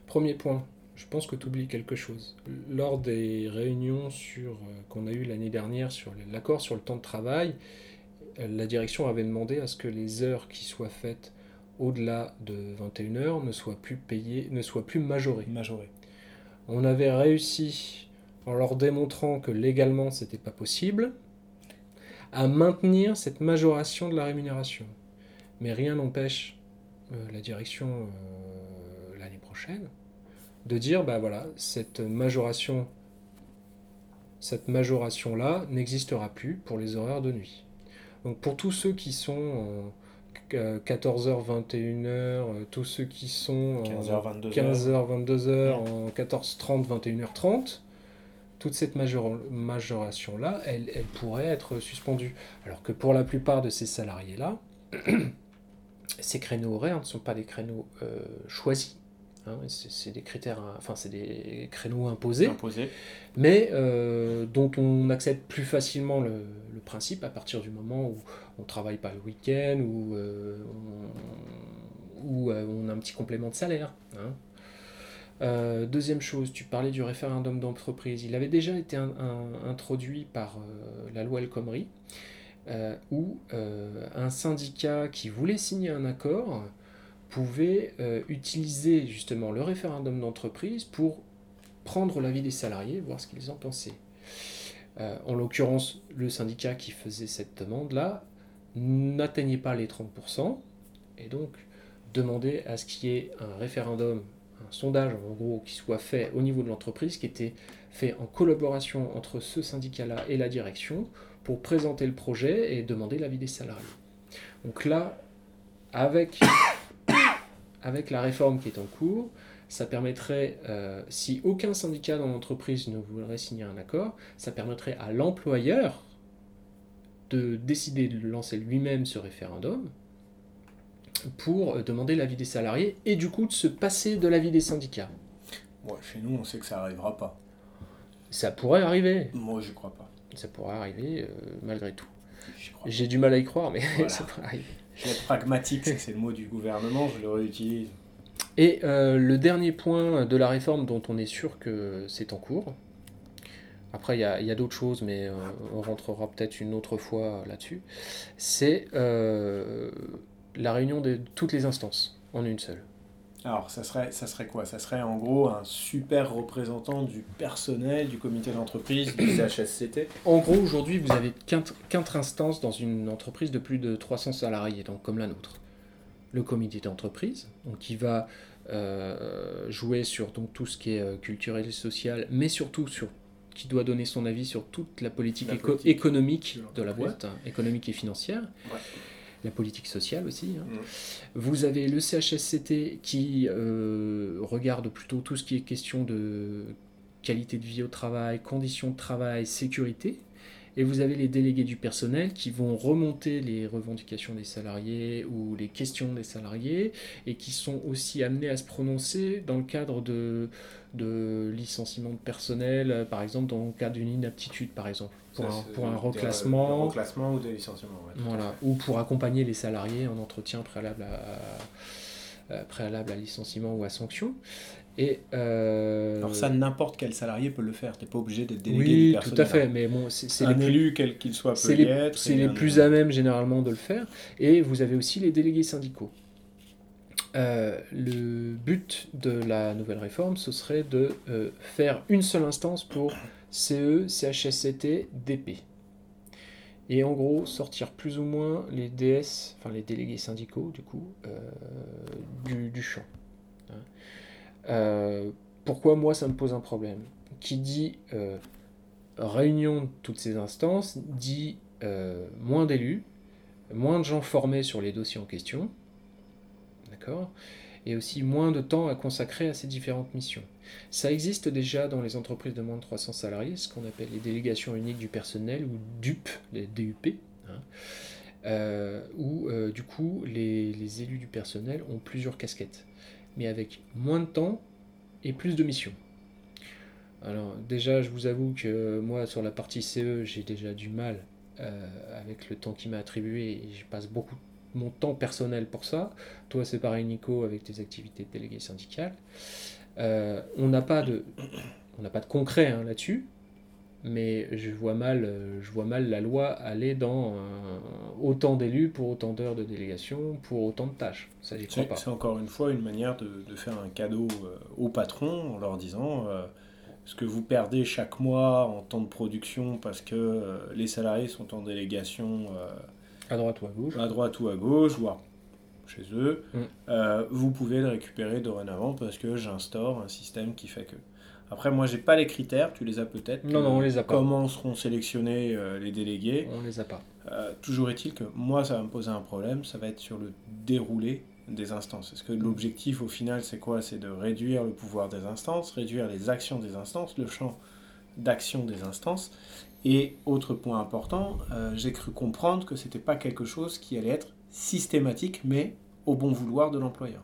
[0.05, 0.63] Premier point,
[0.95, 2.35] je pense que tu oublies quelque chose.
[2.69, 6.95] Lors des réunions sur, euh, qu'on a eues l'année dernière sur l'accord sur le temps
[6.95, 7.55] de travail,
[8.39, 11.33] euh, la direction avait demandé à ce que les heures qui soient faites
[11.79, 15.47] au-delà de 21 heures ne soient plus payées, ne soient plus majorées.
[15.47, 15.89] majorées.
[16.67, 18.07] On avait réussi,
[18.45, 21.13] en leur démontrant que légalement c'était pas possible,
[22.31, 24.85] à maintenir cette majoration de la rémunération.
[25.59, 26.57] Mais rien n'empêche
[27.11, 28.07] euh, la direction
[29.19, 29.87] l'année prochaine
[30.65, 32.87] de dire, bah voilà, cette majoration,
[34.39, 37.65] cette majoration-là n'existera plus pour les horaires de nuit.
[38.23, 39.91] Donc pour tous ceux qui sont
[40.51, 47.79] 14h, 21h, tous ceux qui sont 15h, 22h, 22h, en 14h30, 21h30,
[48.59, 52.33] toute cette majoration-là, elle, elle, pourrait être suspendue.
[52.65, 54.57] Alors que pour la plupart de ces salariés-là,
[56.19, 58.95] ces créneaux horaires ne sont pas des créneaux euh, choisis.
[59.45, 62.49] Hein, c'est des critères, enfin c'est des créneaux imposés,
[63.35, 66.45] mais euh, dont on accepte plus facilement le,
[66.85, 68.17] principe à partir du moment où
[68.59, 70.57] on travaille pas le week-end ou euh,
[72.21, 73.93] on, euh, on, a un petit complément de salaire.
[74.17, 75.85] Hein.
[75.85, 78.23] deuxième chose, tu parlais du référendum d'entreprise.
[78.23, 80.57] Il avait déjà été introduit par
[81.13, 81.87] la loi El Khomri,
[83.11, 86.63] où un syndicat qui voulait signer un accord
[87.33, 91.17] pouvait euh, utiliser justement le référendum d'entreprise pour
[91.83, 93.95] prendre l'avis des salariés, voir ce qu'ils en pensaient.
[94.99, 98.23] Euh, en l'occurrence, le syndicat qui faisait cette demande-là
[98.75, 100.59] n'atteignait pas les 30%,
[101.17, 101.57] et donc
[102.13, 104.21] demandait à ce qu'il y ait un référendum,
[104.61, 107.55] un sondage en gros, qui soit fait au niveau de l'entreprise, qui était
[107.89, 111.07] fait en collaboration entre ce syndicat-là et la direction,
[111.43, 113.83] pour présenter le projet et demander l'avis des salariés.
[114.63, 115.19] Donc là,
[115.93, 116.39] avec
[117.83, 119.29] avec la réforme qui est en cours,
[119.69, 124.97] ça permettrait, euh, si aucun syndicat dans l'entreprise ne voudrait signer un accord, ça permettrait
[124.99, 126.03] à l'employeur
[127.29, 129.89] de décider de lancer lui-même ce référendum
[131.37, 134.59] pour euh, demander l'avis des salariés et du coup de se passer de l'avis des
[134.59, 135.09] syndicats.
[135.85, 137.39] Ouais, chez nous, on sait que ça n'arrivera pas.
[138.29, 139.29] Ça pourrait arriver.
[139.33, 140.09] Moi, je crois pas.
[140.35, 141.27] Ça pourrait arriver euh,
[141.61, 142.07] malgré tout.
[142.85, 144.65] J'ai du mal à y croire, mais ça pourrait arriver.
[144.95, 147.87] Je vais être pragmatique, c'est le mot du gouvernement, je le réutilise.
[148.57, 152.37] Et euh, le dernier point de la réforme dont on est sûr que c'est en
[152.37, 152.73] cours,
[153.93, 155.33] après il y a, d'autres choses, mais euh,
[155.73, 157.81] on rentrera peut-être une autre fois là-dessus,
[158.37, 159.91] c'est euh,
[160.55, 162.83] la réunion de toutes les instances en une seule.
[163.45, 164.65] Alors, ça serait, ça serait quoi?
[164.65, 170.37] Ça serait en gros un super représentant du personnel, du comité d'entreprise, du CHSCT En
[170.39, 171.33] gros, aujourd'hui, vous avez
[171.89, 175.59] quatre instances dans une entreprise de plus de 300 salariés, donc comme la nôtre.
[176.31, 178.27] Le comité d'entreprise, donc qui va
[178.69, 183.09] euh, jouer sur donc, tout ce qui est euh, culturel et social, mais surtout sur
[183.53, 185.49] qui doit donner son avis sur toute la politique,
[185.85, 188.41] économique de, la boîte, hein, économique et financière
[189.43, 190.55] la politique sociale aussi.
[190.59, 190.65] Hein.
[190.65, 191.39] Mm.
[191.39, 196.65] Vous avez le CHSCT qui euh, regarde plutôt tout ce qui est question de
[197.21, 200.17] qualité de vie au travail, conditions de travail, sécurité.
[200.75, 205.55] Et vous avez les délégués du personnel qui vont remonter les revendications des salariés ou
[205.55, 206.93] les questions des salariés
[207.27, 210.49] et qui sont aussi amenés à se prononcer dans le cadre de,
[210.95, 215.45] de licenciement de personnel, euh, par exemple dans le cadre d'une inaptitude, par exemple, pour,
[215.45, 216.77] Ça, un, pour un reclassement.
[216.77, 218.01] des reclassements ou des licenciements.
[218.07, 221.15] ouais, Voilà, ou pour accompagner les salariés en entretien préalable à,
[222.55, 224.33] à- préalable à licenciement ou à sanction.
[224.97, 227.97] Et euh, Alors ça, n'importe quel salarié peut le faire.
[227.97, 230.65] Tu n'es pas obligé d'être délégué du oui, tout à fait, mais bon, c'est les
[230.65, 234.05] élu, quel qu'il soit, c'est les, un- plus à même généralement de le faire.
[234.39, 236.11] Et vous avez aussi les délégués syndicaux.
[237.35, 242.83] Euh, le but de la nouvelle réforme, ce serait de euh, faire une seule instance
[242.83, 243.13] pour
[243.49, 245.57] CE, CHSCT, DP.
[246.89, 251.07] Et en gros, sortir plus ou moins les DS, enfin les délégués syndicaux, du coup,
[252.45, 253.01] du, du champ.
[254.69, 255.31] Euh,
[255.65, 256.99] pourquoi moi ça me pose un problème?
[257.39, 258.37] Qui dit euh,
[259.17, 263.03] réunion de toutes ces instances dit euh, moins d'élus,
[263.73, 265.69] moins de gens formés sur les dossiers en question,
[266.89, 267.31] d'accord?
[267.85, 270.43] Et aussi moins de temps à consacrer à ces différentes missions.
[270.89, 274.19] Ça existe déjà dans les entreprises de moins de 300 salariés, ce qu'on appelle les
[274.19, 277.17] délégations uniques du personnel ou DUP, DUP,
[277.49, 282.85] hein, où du coup les élus du personnel ont plusieurs casquettes,
[283.37, 284.61] mais avec moins de temps
[285.23, 285.93] et plus de missions.
[287.23, 291.17] Alors déjà, je vous avoue que moi, sur la partie CE, j'ai déjà du mal
[291.59, 291.87] euh,
[292.19, 294.35] avec le temps qui m'a attribué et je passe beaucoup
[294.75, 296.11] mon temps personnel pour ça.
[296.49, 299.13] Toi, c'est pareil, Nico, avec tes activités de délégué syndical.
[299.97, 301.23] Euh, on n'a pas de,
[301.99, 303.25] on n'a pas de concret hein, là-dessus,
[304.03, 307.35] mais je vois mal, euh, je vois mal la loi aller dans
[308.21, 311.29] autant d'élus pour autant d'heures de délégation pour autant de tâches.
[311.41, 311.95] Ça, j'y crois C'est pas.
[311.95, 315.57] c'est encore une fois une manière de, de faire un cadeau euh, au patron en
[315.59, 316.45] leur disant euh,
[317.05, 321.27] ce que vous perdez chaque mois en temps de production parce que euh, les salariés
[321.27, 322.69] sont en délégation euh,
[323.29, 323.97] À droite ou à gauche.
[323.97, 325.19] à droite ou à gauche, voire
[325.87, 326.93] chez eux, Mm.
[327.29, 330.95] vous pouvez le récupérer dorénavant parce que j'instaure un système qui fait que.
[331.53, 333.43] Après, moi, j'ai pas les critères, tu les as peut-être.
[333.43, 334.15] Non, non, on les a pas.
[334.15, 337.03] Comment seront sélectionnés euh, les délégués On les a pas.
[337.31, 340.17] Euh, Toujours est-il que moi, ça va me poser un problème, ça va être sur
[340.17, 340.33] le
[340.65, 342.11] déroulé des instances.
[342.11, 343.83] Est-ce que l'objectif au final, c'est quoi?
[343.83, 347.59] C'est de réduire le pouvoir des instances, réduire les actions des instances, le champ
[348.17, 349.31] d'action des instances.
[349.85, 354.09] Et autre point important, euh, j'ai cru comprendre que c'était pas quelque chose qui allait
[354.09, 355.75] être systématique, mais
[356.07, 357.21] au bon vouloir de l'employeur.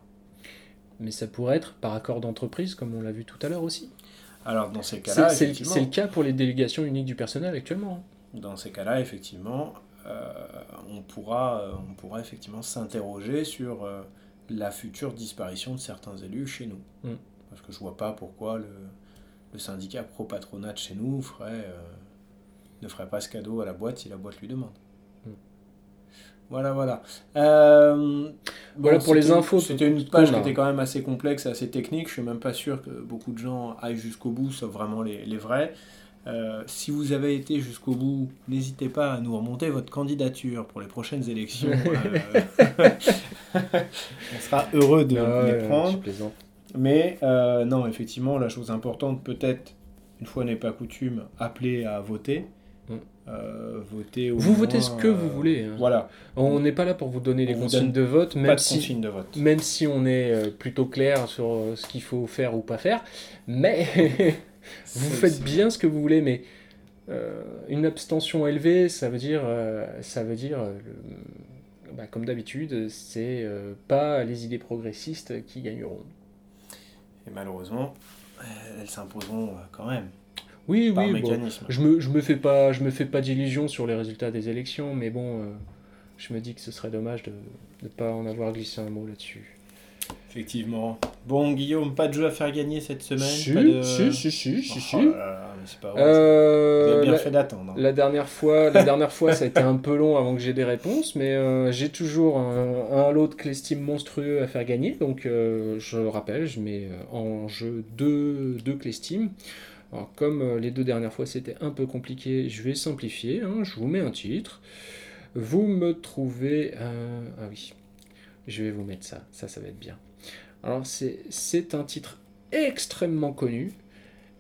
[0.99, 3.89] Mais ça pourrait être par accord d'entreprise, comme on l'a vu tout à l'heure aussi.
[4.45, 8.03] Alors dans ces cas-là, c'est- le cas pour les délégations uniques du personnel actuellement.
[8.33, 9.73] dans ces cas-là, effectivement,
[10.05, 10.31] euh,
[10.89, 14.01] on, pourra, euh, on pourra effectivement s'interroger sur euh,
[14.49, 16.79] la future disparition de certains élus chez nous.
[17.03, 17.15] Mm.
[17.49, 18.67] Parce que je vois pas pourquoi le,
[19.53, 21.65] le syndicat pro-patronat de chez nous ferait,
[22.83, 24.69] ne ferait pas ce cadeau à la boîte si la boîte lui demande.
[26.49, 27.03] Voilà, voilà.
[27.35, 28.29] Euh,
[28.77, 32.07] Voilà pour les infos C'était une page qui était quand même assez complexe, assez technique.
[32.07, 35.25] Je suis même pas sûr que beaucoup de gens aillent jusqu'au bout, sauf vraiment les,
[35.25, 35.73] les vrais.
[36.27, 40.81] Euh, si vous avez été jusqu'au bout, n'hésitez pas à nous remonter votre candidature pour
[40.81, 41.69] les prochaines élections.
[43.55, 43.61] Euh,
[44.35, 45.99] on sera heureux de Ah les prendre.
[46.77, 49.73] Mais non, effectivement, la chose importante, peut-être,
[50.19, 52.45] une fois n'est pas coutume, appeler à voter.
[53.27, 55.75] Euh, voter au Vous votez ce que vous euh, voulez, hein.
[55.77, 58.39] Voilà, On n'est pas là pour vous donner les On consignes donne de vote, pas
[58.39, 59.35] même de si, consigne de vote.
[59.35, 63.03] même si on est euh, plutôt clair sur ce qu'il faut faire ou pas faire.
[63.45, 63.85] Mais
[64.95, 66.41] vous faites bien ce que vous voulez, mais
[67.09, 70.77] euh, une abstention élevée, ça veut dire, euh, ça veut dire euh,
[71.93, 76.03] bah, comme d'habitude, c'est euh, pas les idées progressistes qui gagneront.
[77.27, 77.95] Et malheureusement,
[78.79, 80.07] elles s'imposeront quand même,
[80.69, 83.67] Oui, par oui, bon, je me, je me fais pas, je me fais pas d'illusions
[83.67, 85.45] sur les résultats des élections, mais bon, euh,
[86.17, 87.31] je me dis que ce serait dommage de
[87.83, 89.55] ne pas en avoir glissé un mot là-dessus.
[90.31, 90.99] Effectivement.
[91.27, 93.81] Bon, Guillaume, pas de jeu à faire gagner cette semaine Si, pas de...
[93.81, 95.05] si, si, si, si, Oh si.
[95.05, 96.01] là c'est pas vrai.
[96.03, 97.71] Euh, Vous avez bien la, fait d'attendre.
[97.71, 97.75] hein.
[97.77, 100.53] la dernière fois, la dernière fois, ça a été un peu long avant que j'ai
[100.53, 104.95] des réponses, mais euh, j'ai toujours un, un lot de Clestime monstrueux à faire gagner.
[104.99, 109.29] Donc, euh, je rappelle, je mets euh, en jeu deux, deux Clestime.
[109.91, 113.41] Alors, comme euh, les deux dernières fois c'était un peu compliqué, je vais simplifier.
[113.41, 113.63] hein.
[113.63, 114.61] je vous mets un titre.
[115.35, 116.73] Vous me trouvez.
[116.77, 117.73] Ah oui,
[118.47, 119.27] je vais vous mettre ça.
[119.31, 119.97] Ça, ça va être bien.
[120.63, 122.19] Alors, c'est un titre
[122.51, 123.71] extrêmement connu.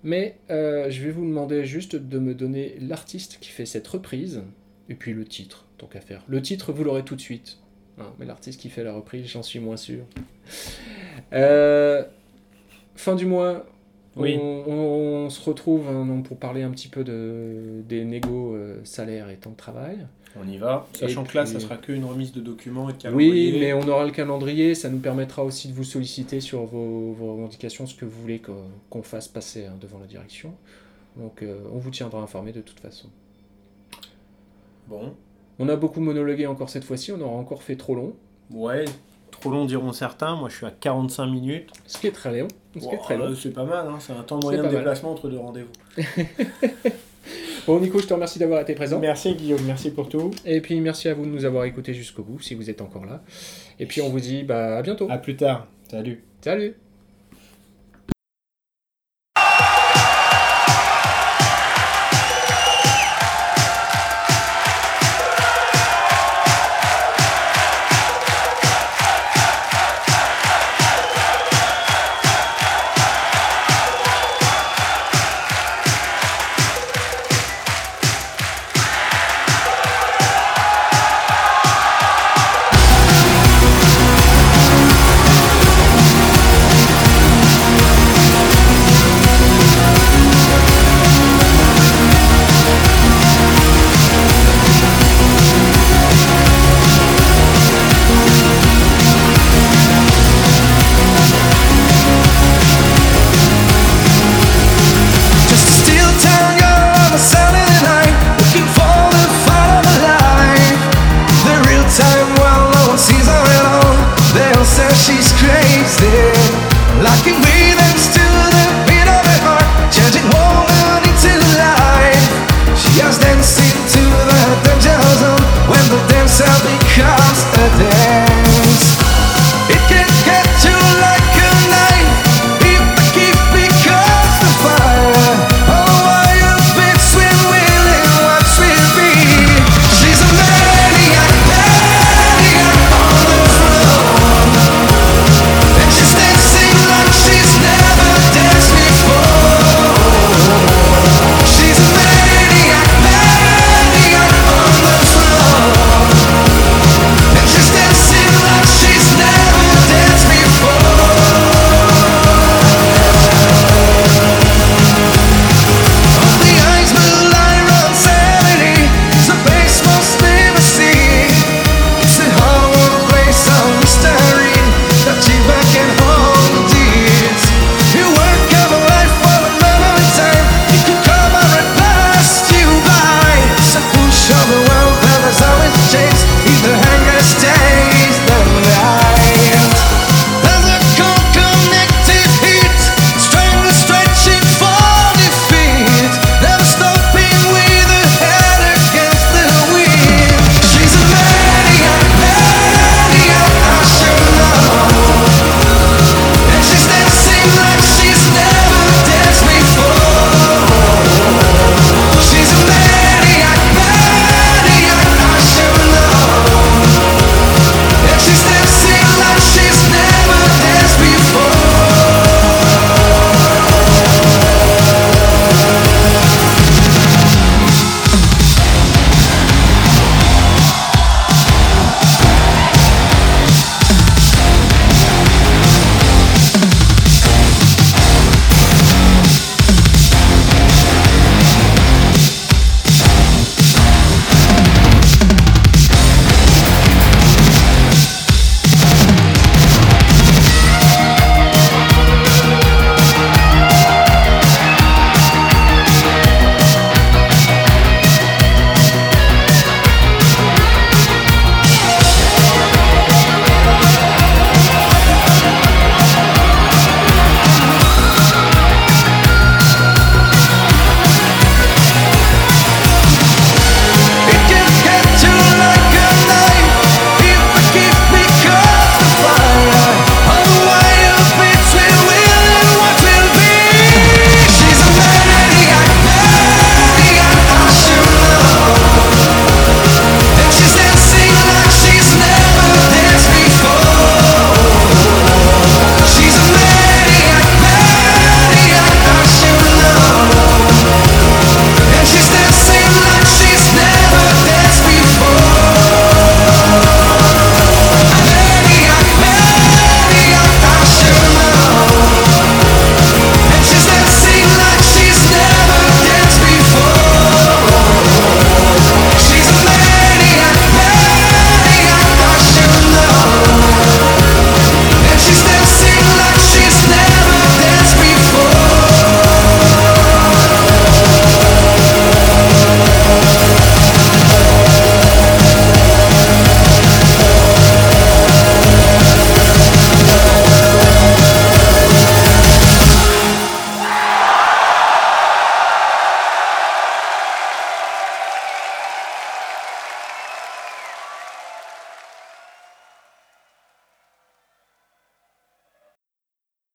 [0.01, 4.41] Mais euh, je vais vous demander juste de me donner l'artiste qui fait cette reprise,
[4.87, 6.23] et puis le titre, tant qu'à faire.
[6.27, 7.57] Le titre, vous l'aurez tout de suite.
[7.97, 10.05] Non, mais l'artiste qui fait la reprise, j'en suis moins sûr.
[11.33, 12.03] Euh,
[12.95, 13.65] fin du mois,
[14.19, 14.37] Oui.
[14.41, 18.53] On, on- on se retrouve hein, donc, pour parler un petit peu de, des négos
[18.55, 19.97] euh, salaires et temps de travail.
[20.39, 20.87] On y va.
[20.93, 23.51] Sachant Et que là, puis- ça sera qu'une remise de documents et de calendrier.
[23.53, 27.13] Oui, mais on aura le calendrier, ça nous permettra aussi de vous solliciter sur vos,
[27.13, 30.53] vos revendications, ce que vous voulez qu'on qu'on fasse passer hein, devant la direction.
[31.17, 33.07] Donc euh, on vous tiendra informé de toute façon.
[34.87, 35.13] Bon.
[35.59, 38.13] On a beaucoup monologué encore cette fois-ci, on aura encore fait trop long,
[38.51, 38.85] Ouais,
[39.39, 40.35] trop long diront certains.
[40.35, 41.69] Moi, je suis à 45 minutes.
[41.87, 42.47] ce qui est très long.
[42.75, 43.97] Ce Wow, C'est pas mal, hein.
[43.99, 44.75] c'est un temps moyen de mal.
[44.75, 46.03] déplacement entre deux rendez-vous.
[47.67, 48.99] Bon Nico, je te remercie d'avoir été présent.
[48.99, 50.31] Merci Guillaume, merci pour tout.
[50.45, 53.05] Et puis merci à vous de nous avoir écoutés jusqu'au bout, si vous êtes encore
[53.05, 53.21] là.
[53.79, 55.07] Et puis on vous dit bah, à bientôt.
[55.09, 55.67] À plus tard.
[55.91, 56.23] Salut.
[56.41, 56.88] Salut